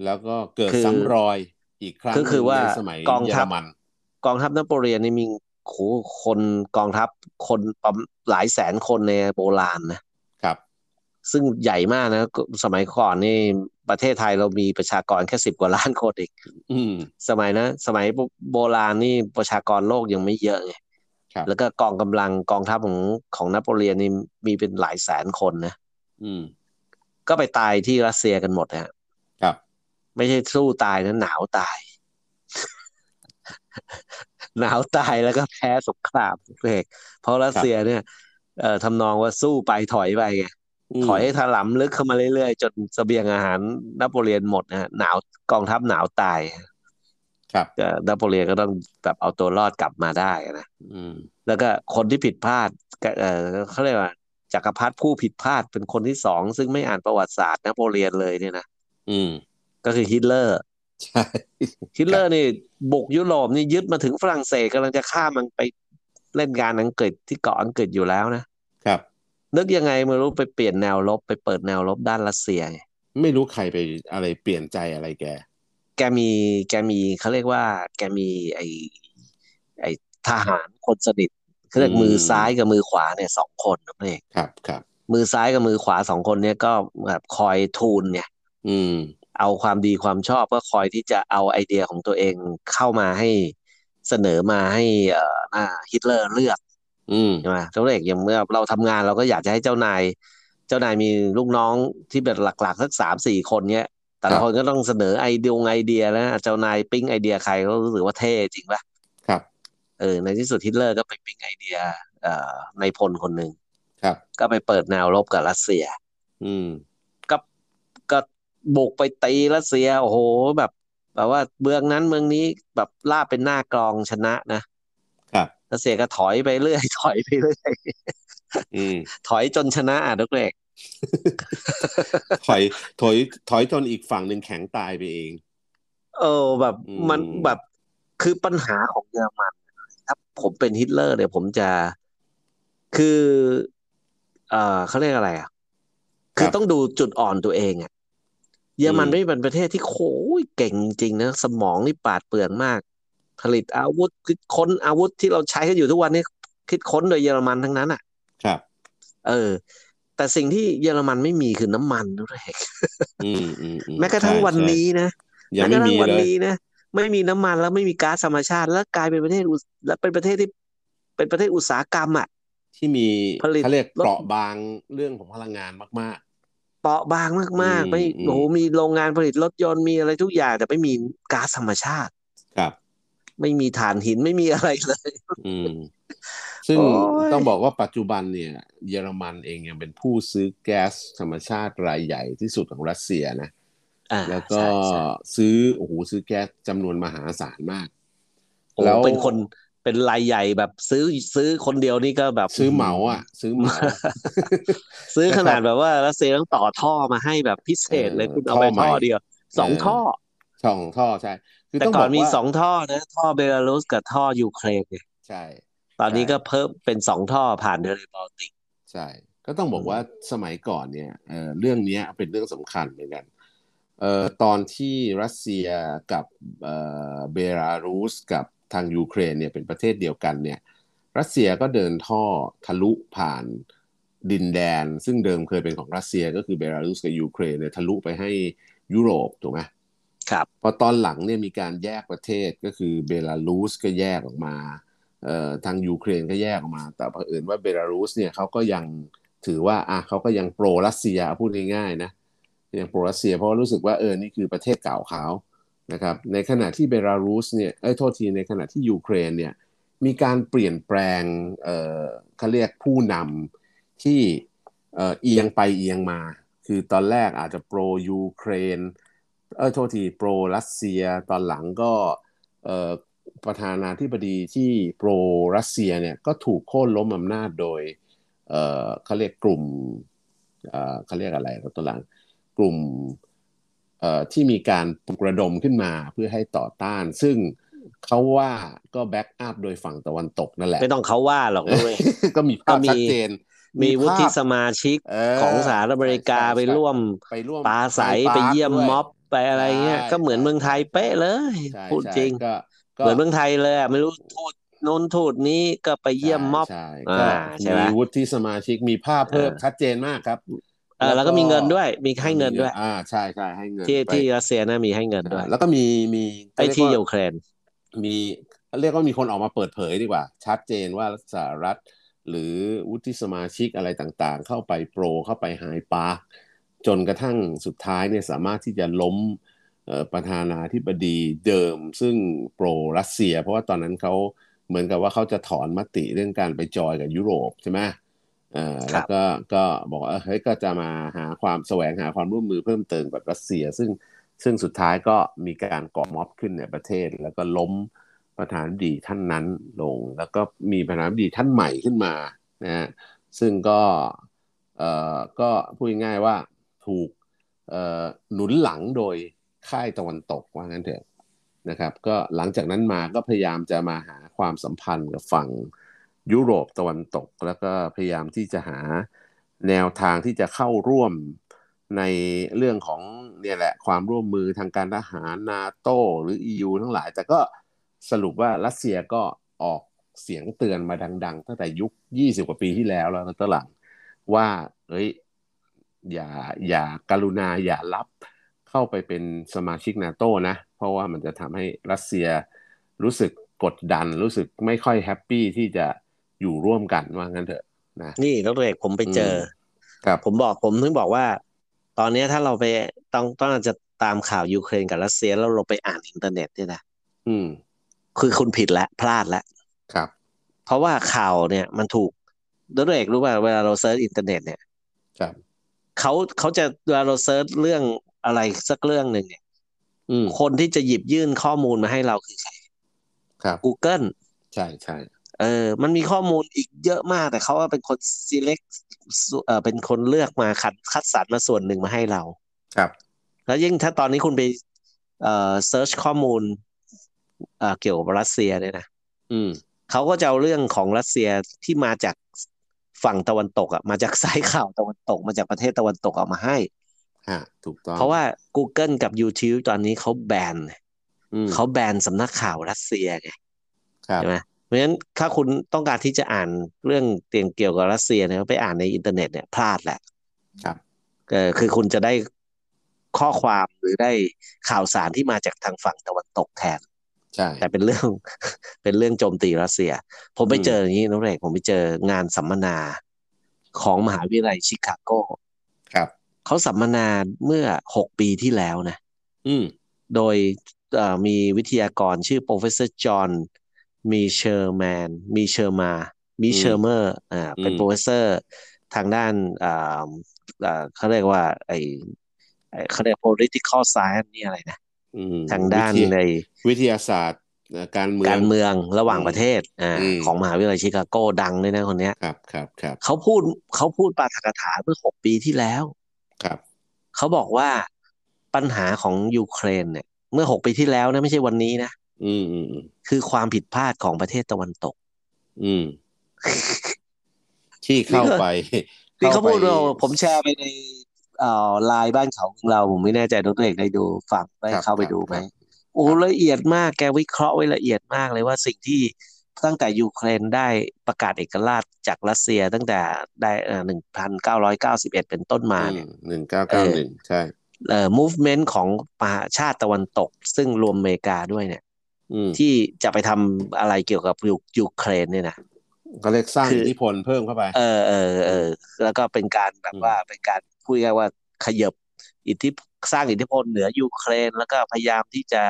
[0.05, 1.39] แล้วก็เกิดคือซ้ำรอย
[1.83, 3.65] อีกครั้งคือคือหนึ่ว่าในสมัยกองเยอทัรพมัน
[4.27, 5.25] กองทัพนโปเลียนนี่มี
[5.67, 5.75] โห
[6.23, 6.41] คน
[6.77, 7.09] กองทัพ
[7.49, 10.06] คนประมาณหลายแสนคนในโบราณนะครับ
[11.31, 12.25] ซึ่งใหญ่มากนะ
[12.65, 13.39] สมัยก่อนนี่
[13.91, 16.33] ประเทศไทยเรามีประชากรแค่สิบกว่าล้านคนเอง
[16.73, 16.93] อืม
[17.29, 18.07] สมัยนะ สมัย
[18.53, 20.75] โบราณนี่ประชากรโลกยังไม่เยอะไง
[21.35, 22.99] ครับแล้วก็กองกำลังกองทัพของ
[23.37, 24.11] ของนโปเลียนนี่
[24.47, 25.75] มีเป็นหลายแสนคนนะ
[26.23, 26.43] อืม
[27.29, 28.91] ก็ไปตายที่รัสเซียกันหมดนะฮะ
[29.43, 29.57] ครับ
[30.17, 31.79] ไม่ใช่สู้ตายนะหนาวตาย
[34.61, 36.85] หนาวตายแล้วก็แพ้สงครามเอก
[37.23, 38.03] เพราะรัสเซียเนี่ย
[38.61, 40.45] เอ่อทำนองว่าสู้ไปถอยไปไง
[41.07, 43.59] ถอยให้ถลำลึกเข้ามาเรื่อยๆ จนสเสบียงอาหาร
[44.01, 45.17] นโปเลียนหมดนะฮะหนาว
[45.53, 46.41] กองทัพหนาวตาย
[47.53, 47.67] ครับ
[48.09, 48.71] นโปเลียนก็ต้อง
[49.05, 50.67] แบบเอาตัวรอดกลับมาได้นะ
[51.47, 52.69] แล้วก็คนที่ผิดพลาด
[53.21, 54.13] เออเขาเรียกว่า
[54.53, 58.67] จักรพรรดิผู้ผิดพลาดเป็นคนที่สองซึ่งไม่อ่านประวัติศาสตร์นโปเลียนเลยเนี่ยนะ
[59.11, 59.31] อืม
[59.85, 60.59] ก็คือฮิตเลอร์
[61.05, 61.25] ใช่
[61.99, 62.45] ฮิตเลอร์นี่
[62.93, 65.61] บุกยุโรปนี่ยึดมาถึงฝรั่งเศสกำลังจะข้ามมันไป
[66.37, 68.49] เล่นงานอังกฤษที่เกาะอังกฤษอยู่แล้วนะครับ
[69.57, 72.63] นึกยังไงไม่รู้ไปเปลี่ยนแนวรบไปเปิดแนวรบด้านรัสเซีย
[73.23, 73.77] ไม่รู้ใครไป
[74.13, 75.27] อะไรเปลี่ยนใจอะไรแก
[75.97, 76.31] แกมี
[76.69, 77.63] แกมีเขาเรียกว่า
[77.97, 78.61] แกมีไอ
[79.83, 79.87] ไอ
[80.29, 81.31] ทหารคนสนิท
[81.81, 84.83] เรียกมือซ้ายกับมือขวาเนี่ยสองคนนั่นเองครับครับ
[85.13, 86.73] มือซ้ายกับมือขวาสองคนเนี่ยก็
[87.07, 88.29] แบบคอยทูลเนี่ย
[88.69, 88.95] อืม
[89.39, 92.35] เอาความดีความชอบก็คอยที่จะเอาไอเดียของตัวเอง
[92.73, 93.31] เข้ามาให้
[94.09, 95.25] เสนอมาให้เอ่
[95.75, 96.59] อฮิตเลอร์เลือก
[97.13, 100.03] อืมใช่ไหมเจ้าเอกอย่างเมื่อเราทำงานเราก็อยากจะให้เจ้านาย
[100.69, 101.75] เจ้านายมีลูกน้อง
[102.13, 103.87] ที่เป็นหลักๆสักสามสี่คนเนี้ย
[104.21, 108.81] แต่ละคนก็ต้องเสนอไอเดียไอเดียแล้วเจ้านายปิ๊งไอเดียใครก็รู้สึกว่าเท่จริงปะ
[109.29, 109.43] ครับ
[110.01, 111.77] เออ ในที่สุดฮิตเลอร์ก็ไปปิ้งไอเดีย
[112.23, 113.51] เอ่อในพลคนหนึ่ง
[114.03, 115.85] ครับ ก็ไปเปิดแนวรบกับรัสเซีย
[116.45, 116.67] อืม
[117.31, 117.37] ก็
[118.13, 118.19] ก็
[118.77, 120.19] บุกไปตีรัสเซียโอ้โห
[120.59, 120.71] แบบ
[121.17, 122.45] แบบว่าเมืองนั้นเมืองนี้
[122.77, 124.61] แบบล่าเป็นหน้ากรองชนะนะ
[125.71, 127.75] ครับรัสเซียก็ถอยไปเรื่อยถอยไปเรื่อย
[129.29, 130.53] ถอยจนชนะอะทุกเล็ก
[132.47, 132.63] ถอย
[133.01, 133.17] ถอย
[133.51, 135.33] ถอยจนอีกฝั่งหนึ่งแข็งตายไปเอง
[136.21, 136.77] เออแบบ
[137.09, 137.59] มันแบบ
[138.23, 139.53] คือปัญหาของเยอรมัน
[140.07, 141.69] ถ้าผมเป็นฮิตเลอร์เนี่ยผมจะ
[142.97, 143.21] คือ
[144.51, 145.49] เอ่อเขาเรียกอะไรอะ
[146.37, 147.93] คือต้องดูจุดอ่อนตัวเองอะ
[148.79, 152.81] เยอรมันไม่เป็นประเทศที่โค้ยเก่งจริงนะ สมองนี่ปาดเปลืองมาก
[153.41, 156.23] ผลิตอาวุธคิดค้นอาวุธที่เราใช้กันอยู่ทุกวันนี้
[156.71, 158.01] คิดค้นโดยเยอรมันทั้งนั้นอะ
[158.45, 158.59] ครับ
[159.29, 159.51] เออ
[160.17, 162.39] แต่สิ่งที่เยอรมันไม่มีคือน้ำมันด้วย
[163.99, 165.09] แม้กระทั่งวันนี้นะ
[165.57, 166.55] แม้กระทั่งวันนี้นะ
[166.95, 169.43] ไม่มีน้ำมันแล้วไม่มีก๊าซธรรมชาติ แล้วกลายเป็นประเทศ
[169.87, 170.49] แล้วเป็นประเทศที่
[171.17, 172.27] เป็นประเทศอุตสาหกรรมอะ
[172.77, 173.07] ที่มี
[173.41, 174.55] เขาเรียกเปราะบาง
[174.95, 176.19] เรื่องของพลังงานมาก
[176.83, 177.29] เปราะบาง
[177.63, 180.93] มากๆ ไม่โอ้โหมีโรงงานผลิตรถยนต์มีอะไรทุกอย่าง แต่ไม่มี
[181.33, 182.13] ก๊าซธรรมชาติ
[182.59, 182.73] ครับ
[183.41, 185.11] ไม่มีถ่านหินไม่มีอะไรเลย
[185.47, 185.73] อืม
[186.69, 186.79] ซึ่ง
[187.33, 188.53] ต้องบอกว่าปัจจุบันเนี่ย
[188.89, 193.51] เยอรมันเองยังเป็นผู้ซื้อแก๊สธรรมชาติรายใหญ่ที่สุดของรัสเซียนะ
[194.31, 194.61] แล้วก็
[195.37, 197.89] ซื้อโอ้โหซื้อแก๊สจำนวนมหาศาลมาก
[198.85, 199.35] แล้วเป็นคน
[199.85, 203.75] เป็นรายใหญ่แบบซื้อซื้อคนเดียวนี่ก็แบบซื้อเหมาอะ ซื้อเหมา
[205.17, 209.19] ซื้อขนาดแบบว่ารัสเซียต้องต่อท่อมาให้แบบพิเศษเลยคุณเอาไปท่อเดียว
[209.59, 209.99] สองท่อ
[210.65, 211.33] สองท่อใช่
[211.81, 214.85] แต่ก่อนมีสองท่อนะ ท่อเบลารุสกับท่อยูเครน
[215.29, 215.43] ใช่
[216.01, 218.53] ตอนนี้ก็เพิ่มเป็นสองท่อผ่านเดลบอลติก
[218.93, 219.07] ใช่
[219.47, 219.99] ก็ต้องบอกว่า
[220.33, 223.25] สมัยก่อนเนี่ยเออเรื่องนี้เป็นเรื่องสำคัญเหมือนกัน
[224.01, 225.67] เอ่อตอนที่รัสเซีย
[226.13, 226.25] กับ
[226.63, 226.77] เอ่
[227.17, 230.59] อเบลารุสกับทางยูเครนเนี่ยเป็นประเทศเดียวกันเนี่ย
[231.19, 232.23] รัสเซียก็เดินท่อ
[232.67, 233.45] ทะลุผ่าน
[234.33, 238.31] ดินแดน ซึ่งเดิมเคยเป็นของรัสเซียก็คือเบลารุสกับยูเครนเนี่ยทะลุไปให้
[238.95, 239.61] ยุโรปถูกไหม
[240.31, 244.57] ครับพอตอนหลังเนี่ยมีการแยกประเทศก็คือเบลารุสก็แยกออกมา
[245.25, 248.85] เอ่อทางยูเครนก็แยกออกมา แต่เผอิญว่าเบลารุสเนี่ยเขาก็ยัง
[249.47, 252.11] ถือว่าอะเขาก็ยัง pro รัสเซียพูดง่ายๆนะ
[252.81, 255.25] ยัง pro รัสเซียเพราะรู้สึกว่าเออนี่คือประเทศเก่าเขา
[255.93, 259.53] นะครับในขณะที่เบลารุสเนี่ยไอ้โทษทีในขณะที่ยูเครนเนี่ย
[260.05, 261.23] มีการเปลี่ยนแปลง
[261.65, 262.05] เอ่อ
[262.39, 264.21] เขาเรียกผู้นำที่
[264.97, 266.21] เอ่อเอียงไปเอียงมา
[266.67, 268.79] คือตอนแรกอาจจะ pro ยูเครน
[269.57, 271.93] เออโทษที proรัสเซียตอนหลังก็
[272.65, 272.91] เอ่อ
[273.47, 275.11] ประธานาธิบดีที่โปร
[275.57, 277.83] รัสเซียเนี่ยก็ถูกโค่นล้มอำนาจโดย
[278.49, 279.63] เอ่อเขาเรียกกลุ่ม
[280.71, 282.01] เอ่อเขาเรียกอะไรตัวหลัง
[282.59, 282.77] กลุ่ม
[284.33, 287.37] ที่มีการปลุกระดมขึ้นมาเพื่อให้ต่อต้าน ซึ่ง
[288.07, 288.53] เขาว่า
[288.95, 291.95] ก็แบ็กอัพโดยฝั่งตะวันตกนั่นแหละ ไม่ต้องเขาว่าหรอกด้วย
[292.37, 293.31] ก็มีภาพชัดเจน
[293.83, 294.99] มีวุฒิสมาชิก
[295.43, 296.97] ของสหรัฐอเมริกาไปร่วม
[297.31, 298.01] ไปร่วมปาใส
[298.35, 301.57] ไปเยี่ยมม็อบ ไปอะไรเงี้ย ก็เหมือนเมืองไทยเป๊ะเลย
[301.93, 302.33] พูดจริง
[302.99, 304.55] เหมือนเมืองไทยเลยไม่รู้ทูต
[304.89, 306.69] น้นทูตนี้ก็ไปเยี่ยมม็อบ
[307.63, 310.39] ใช่ไหมมีวุฒิสมาชิกมีภาพเพิ่มชัดเจนมากครับ
[310.99, 316.25] เออแล้วก็มีเงินด้วยมีให้เงินด้วย อ่าใช่ใช่ให้เงินที่ที่รัสเซียนะมีให้เงินด้วย แล้วก็มีมี
[316.57, 317.33] ไอที่ยูเครน
[318.05, 318.17] มี
[318.81, 321.77] เรียกว่ามีคนออกมาเปิดเผยดีกว่า ชัดเจนว่าสหรัฐ
[322.29, 322.55] หรือ
[322.91, 326.17] วุฒิสมาชิกอะไรต่างๆ เข้าไปโปรเข้าไปไฮปาร์
[326.87, 329.17] จนกระทั่งสุดท้ายเนี่ยสามารถที่จะล้ม
[330.13, 332.17] ประธานาธิบดีเดิม ซึ่ง
[332.57, 332.67] โปร
[332.99, 334.15] รัสเซีย เพราะว่าตอนนั้นเขา
[334.69, 337.81] เหมือนกับว่าเขาจะถอนมติเรื่องการไปจอยกับยุโรปใช่ไหม
[338.57, 339.23] อ่าแล้วก็
[339.55, 343.91] ก็บอกว่าเฮ้ยก็จะมาหาความแสวงหาความร่วมมือเพิ่มเติมกับรัสเซีย ซึ่ง
[344.43, 345.17] ซึ่งสุดท้ายก็
[345.47, 347.73] มีการก่อม็อบขึ้นในประเทศ แล้วก็ล้ม
[348.39, 349.45] ประธานาธิบดีท่านนั้น
[349.83, 350.41] ลง แล้วก็
[350.73, 352.15] มีประธานาธิบดีท่านใหม่ขึ้นมา
[352.65, 352.87] นะฮะ
[353.41, 353.81] ซึ่งก็
[354.79, 356.37] เอ่อก็พูดง่ายว่า
[356.87, 357.09] ถูก
[358.35, 359.17] หนุนหลังโดย
[359.69, 361.03] ค่ายตะวันตกว่างั้นเถอะ
[361.71, 365.49] นะครับ ก็หลังจากนั้นมาก็พยายามจะมาหาความสัมพันธ์กับฝั่ง
[366.33, 368.81] ยุโรปตะวันตก แล้วก็พยายามที่จะหา
[369.69, 371.13] แนวทางที่จะเข้าร่วม
[371.97, 372.03] ใน
[372.57, 373.01] เรื่องของ
[373.41, 375.89] เนี่ยแหละความร่วมมือทางการทหารนาโต
[376.23, 377.41] หรือ EU ทั้งหลาย แต่ก็
[378.11, 379.23] สรุปว่ารัสเซียก็
[379.63, 379.83] ออก
[380.23, 383.67] เสียงเตือนมาดัง ๆ ตั้งแต่ยุค 20 กว่าปีที่แล้วแล้วตหลัง
[384.35, 384.47] ว่า
[384.91, 385.09] เอ้ย
[386.13, 386.29] อย่า
[386.69, 388.07] อย่าการุณาอย่ารับ
[388.69, 389.23] เข้าไปเป็น
[389.55, 392.27] สมาชิกนาโตนะ เพราะว่ามันจะทำให้รัสเซีย
[393.03, 393.31] รู้สึก
[393.65, 395.87] กดดันรู้สึกไม่ค่อยแฮปปี้ที่จะ
[396.41, 397.65] อยู่ร่วมกันว่างั้นเถอะ
[398.03, 399.35] นะนี่แล้วเอกผมไปเจอ
[400.07, 401.25] ครับผมบอกผมถึงบอกว่า
[401.99, 402.65] ตอนนี้ถ้าเราไป
[403.15, 403.73] ต้องต้องจะ
[404.05, 406.81] ตามข่าวยูเครนกับรัสเซียแล้วเราไปอ่านอินเทอร์เน็ตเนี่ยนะ
[407.29, 407.47] อืม
[408.19, 409.45] คือคุณผิดแล้วพลาดแล้ว
[409.95, 410.09] ครับ
[410.65, 412.11] เพราะว่าข่าวเนี่ยมันถูก
[412.77, 414.61] ดรเอกรู้ป่ะเวลาเรา search อินเทอร์เน็ตเนี่ย
[415.21, 415.35] ครับ
[416.01, 417.83] เขาเขาจะเวลาเรา search เรื่อง
[418.25, 418.41] อะไร
[418.71, 419.43] สักเรื่องหนึ่งเนี่ย
[420.39, 422.51] คนที่จะหยิบยื่นข้อมูลมาให้เราคือใคร
[423.45, 424.05] ครับ Google
[424.55, 424.97] ใช่ใช่
[425.41, 427.99] เออ มันมีข้อมูลอีกเยอะมาก แต่เขาว่าเป็นคน
[428.31, 428.65] select
[429.47, 432.23] เออเป็นคนเลือกมาคัดคัดสรรมาส่วนหนึ่งมาให้เรา
[432.77, 432.91] ครับ
[433.47, 434.43] แล้วยิ่งถ้าตอนนี้คุณไป
[435.23, 436.43] เอ่อ search ข้อมูล
[437.59, 438.87] เอ่อเกี่ยวกับรัสเซียเนี่ยนะ
[439.33, 439.51] อืม
[439.91, 441.29] เขาก็จะเอาเรื่องของรัสเซีย
[441.65, 442.15] ที่มาจาก
[443.05, 446.57] ฝั่งตะวันตกอะมาจากสายข่าวตะวันตกมาจากประเทศตะวันตกเอามาให้
[447.31, 448.23] ฮะถูกต้องเพราะว่า
[448.57, 450.57] Google กับ YouTube ตอนนี้เขาแบน
[451.53, 453.31] เขาแบนสำนักข่าวรัสเซียไง
[454.17, 456.49] ใช่ไหมเพราะฉะนั้นถ้าคุณต้องการที่จะอ่าน
[456.87, 459.99] เรื่องเตียงเกี่ยวกับรัสเซียเนี่ยไปอ่านในอินเทอร์เน็ตเนี่ยพลาดแหละ
[460.65, 460.77] ครับ
[461.33, 462.13] เออคือคุณจะได้
[463.19, 464.13] ข้อความหรือได้
[464.69, 466.81] ข่าวสารที่มาจากทางฝั่งตะวันตกแทน
[467.37, 468.07] ใช่แต่เป็นเรื่อง
[468.83, 469.93] เป็นเรื่องโจมตีรัสเซีย
[470.37, 472.77] ผมไปเจออย่างนี้น้องเรกผมไปเจองานสัมมนา
[473.83, 475.11] ของมหาวิทยาลัยชิคาโก
[475.95, 476.09] ครับ
[476.47, 477.07] เขาสัมมนา
[477.47, 477.67] เมื่อ
[477.97, 478.97] หกปีที่แล้วนะ
[479.49, 479.65] อืม
[480.15, 480.37] โดย
[481.27, 483.31] มีวิทยากรชื่อ professor John
[484.13, 485.93] มีเชอร์แมน มีเชอร์มา
[486.43, 488.39] Mearsheimer อ่า เป็น professor
[488.95, 489.33] ทางด้าน
[489.65, 490.03] อ่า
[490.97, 491.73] เขาเรียกว่าไอ
[492.93, 494.79] เขาเรียก political science นี่อะไรนะ
[495.53, 496.19] ทางด้านใน
[496.69, 497.43] วิทยาศาสตร์
[497.97, 503.41] การเมืองการเมืองระหว่างประเทศอ่าของมหาวิทยาลัยชิคาโกดังเลยนะคนนี้ครับครับครับเขาพูด
[503.77, 505.83] เขาพูดปาฐกถาเมื่อหกปีที่แล้ว
[506.45, 506.59] ครับ
[507.17, 507.69] เขาบอกว่า
[508.55, 511.91] ปัญหาของยูเครนเนี่ย เมื่อหกปีที่แล้วนะไม่ใช่วันนี้นะ
[512.25, 512.67] อืมอืม
[513.09, 514.95] คือความผิดพลาดของประเทศตะวันตก
[515.65, 515.85] อืม
[517.87, 518.47] ที่เข้าไป
[519.19, 520.65] ที่เขาพูดเราผมแชร์ไปใน
[521.41, 525.37] เอ่อไลน์บ้านเขาของเราผมไม่แน่ใจดรเอกได้ดูฟังได้เข้าไปดูไหม
[525.95, 529.03] โอ้ละเอียดมากแกวิเคราะห์ไว้ละเอียดมากเลยว่าสิ่งที่
[529.65, 530.69] ตั้งแต่ยูเครนได้
[531.07, 533.01] ประกาศเอกราชจากรัสเซียตั้งแต่
[533.43, 537.41] ได้เอ่อหนึ่งพันเก้าร้อยเก้าสิบเอ็ดเป็นต้นมาเนี่ยหนึ่งเก้าเก้าหนึ่งใช่
[537.89, 538.89] เอ่อ movement ของ
[539.21, 541.83] ประชาติตะวันตก ซึ่งรวมอเมริกาด้วยเนี่ย
[542.59, 542.73] ที่
[543.03, 544.37] จะไปทำอะไรเกี่ยวกับ
[544.79, 545.57] ยูเครนเนี่ยนะ
[546.25, 548.69] ก็เรียกสร้างอิทธิพลเพิ่มเข้าไป เออเออเออ
[549.03, 551.27] แล้วก็เป็นการแบบว่าเป็นการ พูดง่ายว่า
[551.65, 551.95] ขยบ
[552.49, 552.69] อิทธิ
[553.13, 555.63] สร้างอิทธิพลเหนือยูเครน แล้วก็พยายามที่จะ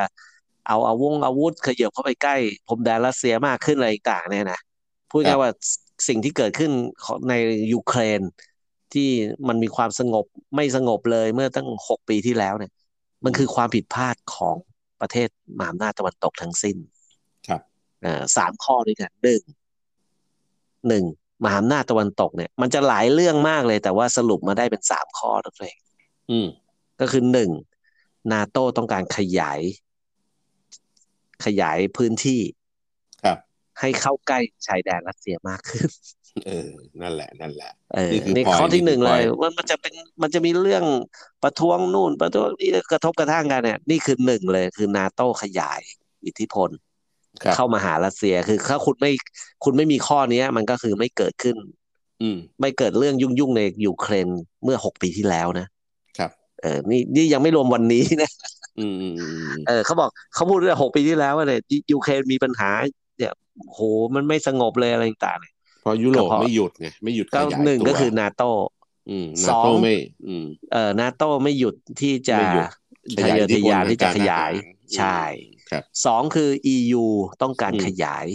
[0.69, 2.37] เอาอาวงอาวุธขยบเข้าไปใกล้
[2.67, 4.61] พรมแดนรัสเซียมากขึ้นอะไรต่างเนี่ยนะ
[5.11, 5.51] พูดง่ายว่า
[6.09, 6.71] สิ่งที่เกิดขึ้น
[7.29, 7.35] ใน
[7.73, 8.21] ยูเครน
[8.95, 9.09] ที่
[9.49, 10.25] มันมีความสงบ
[10.57, 12.73] ไม่สงบเลยเมื่อตั้งหกปีที่แล้วเนี่ย
[13.25, 14.57] มันคือความผิดพลาดของ
[15.01, 16.77] ประเทศมหาอำนาจตะวันตกทั้งสิ้น
[17.49, 17.61] ครับ
[18.05, 19.43] อ่าสามข้อด้วยกันหนึ่ง
[20.89, 21.05] หนึ่ง
[21.45, 25.79] มหาอำนาจตะวันตกเนี่ย มันจะหลายเรื่องมากเลย แต่ว่าสรุปมาได้เป็นสามข้อตัวเอง
[26.31, 26.49] อืม
[27.01, 27.51] ก็คือหนึ่ง
[28.33, 29.61] นาโต้ต้องการขยาย
[31.45, 32.41] ขยายพื้นที่
[33.25, 33.39] ครับ
[33.81, 35.89] ให้เข้าใกล้ชายแดนรัสเซียมากขึ้น
[36.47, 36.71] เออ
[37.03, 40.85] นั่นแหละ นั่นแหละเออนี่ข้อที่หนึ่งเลยมันมันจะเป็นมันจะมีเรื่อง
[41.43, 45.81] ประท้วงนู่น ประท้วงนี่กระทบกระทั่งกันเนี่ย นี่คือหนึ่งเลย คือนาโต้ขยาย
[46.27, 46.71] อิทธิพล
[47.55, 49.11] เข้ามาหารัสเซียคือถ้าคุณไม่
[49.65, 51.57] คุณไม่มีข้อนี้มันก็คือไม่เกิดขึ้น
[52.23, 54.29] อืม ไม่เกิดเรื่องยุ่งยุ่งในยูเครน
[54.65, 55.67] เมื่อหกปีที่แล้วนะ
[56.19, 56.31] ครับ
[56.63, 58.31] เออนี่นี่ยังไม่รวมวันนี้นะ
[58.79, 58.97] อืม
[59.69, 61.61] เออเขาบอกเขาพูดเรื่องหกปีที่แล้วว่าเนี่ย
[61.93, 62.71] ยูเครนมีปัญหา
[63.19, 63.33] เนี่ย
[63.73, 63.81] โห
[64.15, 68.43] มันไม่สงบเลยอะไรต่างๆเพราะยุโรปไม่หยุดไงไม่หยุดขยายตัวหนึ่งก็คือนาโต
[69.49, 69.97] สองไม่
[70.29, 72.39] อืมเออนาโตไม่หยุดที่จะ
[73.25, 74.53] ทะเยอทะยานที่จะขยาย
[74.97, 75.56] ใช่ครับ
[76.07, 77.05] สองคือ EU
[77.43, 78.27] ต้องการอืมขยาย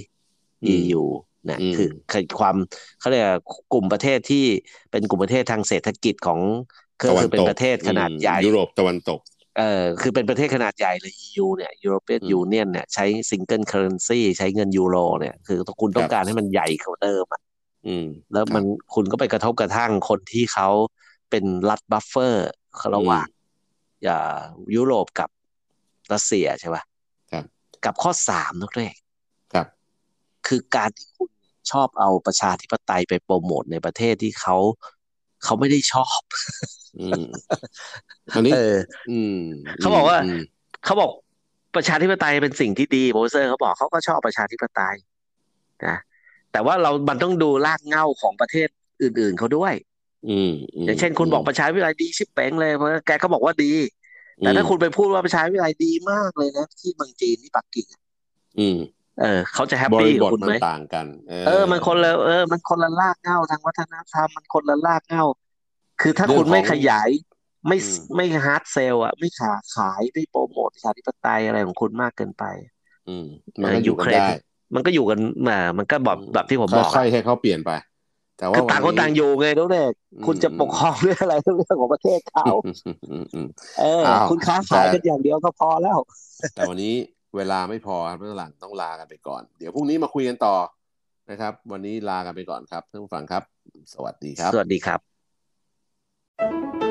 [0.63, 1.03] อืม EU
[1.49, 2.55] นะอืมคือคือความ
[2.99, 3.37] เขาเรียกว่า
[3.73, 4.45] กลุ่มประเทศที่
[4.91, 6.39] เป็นกลุ่มประเทศทางเศรษฐกิจของ
[7.01, 9.19] คือตะวันคือเป็นตกประเทศขนาดใหญ่อืมยุโรปตะวันตก
[9.57, 17.41] เออคือเป็นประเทศขนาดใหญ่เลย EU เนี่ย European อืม Union เนี่ยใช้ single currency ใช้เงินยูโรเนี่ย คือคุณต้องการให้มันใหญ่กว่าเดิมอะ
[17.87, 18.63] อืมแล้วมัน
[18.93, 20.69] คุณก็ไปกระทบกระทั่งคนที่เขา
[21.29, 22.49] เป็นรัฐบัฟเฟอร์
[22.95, 23.27] ระหว่าง
[24.07, 24.39] อ่า
[24.75, 25.29] ยุโรปกับ
[26.13, 26.90] รัสเซียใช่ปะครับ
[27.85, 28.95] กับข้อสามนักเรก
[29.53, 29.67] ครับ
[30.47, 31.29] คือการที่คุณ
[31.71, 34.57] ชอบเอาประชาธิปไตยไปโปรโมทในประเทศที่เขา
[35.43, 36.21] เขาไม่ได้ชอบ
[36.99, 37.23] อืม
[38.33, 38.75] อันนี้เออ
[39.09, 39.37] อืม
[39.79, 40.41] เขาบอกว่าม
[40.85, 41.11] เขาบอก
[41.75, 44.95] ประชาธิปไตยเป็นสิ่งที่ดีโปรเซอร์เขาบอกเขาก็ชอบประชาธิปไตย
[45.87, 45.97] นะ
[46.51, 48.67] แต่ว่าเรามันต้องดูรากเหง้าของประเทศ
[49.01, 49.73] อื่น ๆเขาด้วย
[50.29, 50.51] อืม
[50.83, 53.71] มอย่างเช่นคุณบอกประชาธิปไตยดีชิบเป้งเลยเพราะแกก็บอกว่าดี
[54.41, 58.01] แต่ถ้าคุณไปพูดว่าประชาธิปไตยดีมากเลยนะ ที่เมืองจีนที่ปักกิ่งอะ
[58.57, 58.77] อืม
[59.19, 61.05] เออ เขาจะแฮปบปี้ริบกับทคุณมัไหมนต่างกัน
[61.45, 65.23] เออ มันคนละเออ มันคนละรากเหง้าทางวัฒนธรรมมันคนละรากเหง้า
[66.01, 67.09] คือถ้าเรื่องคุณไม่ของขยาย
[67.67, 72.43] ไม่อืมไม่ฮาร์ดเซลอะไม่ขาขายไม่โปรโมทประชาธิปไตยอะไรของคุณมากเกินไป
[73.07, 73.25] อืม
[73.63, 74.27] มันก็อยู่กันยูเครนได้
[74.75, 77.69] มันก็อยู่กันมามันก็แบบแบบที่ผมบอกค่อะอยๆให้เขาเปลี่ยนไป
[78.41, 83.47] แต่ว่าคือต่างคนวัต่างอยู่ไงทุกเด็กอืมคุณจะปกครองเรื่องอะไรเรื่องของประเทศเขาอืมอืมอืมอืม
[83.79, 85.99] เอออ้าวคุณค้าขายแต่กันอย่างเดียวก็พอแล้ว
[86.55, 86.93] แต่วันนี้
[87.35, 90.55] เวลาไม่พอครับเรื่องหลังต้องลากันไปก่อน เดี๋ยวพรุ่งนี้มาคุยกันต่อ
[91.29, 93.43] นะครับ วันนี้ลากันไปก่อนครับท่านผู้ฟังครับ
[93.93, 96.90] สวัสดีครับ สวัสดีครับ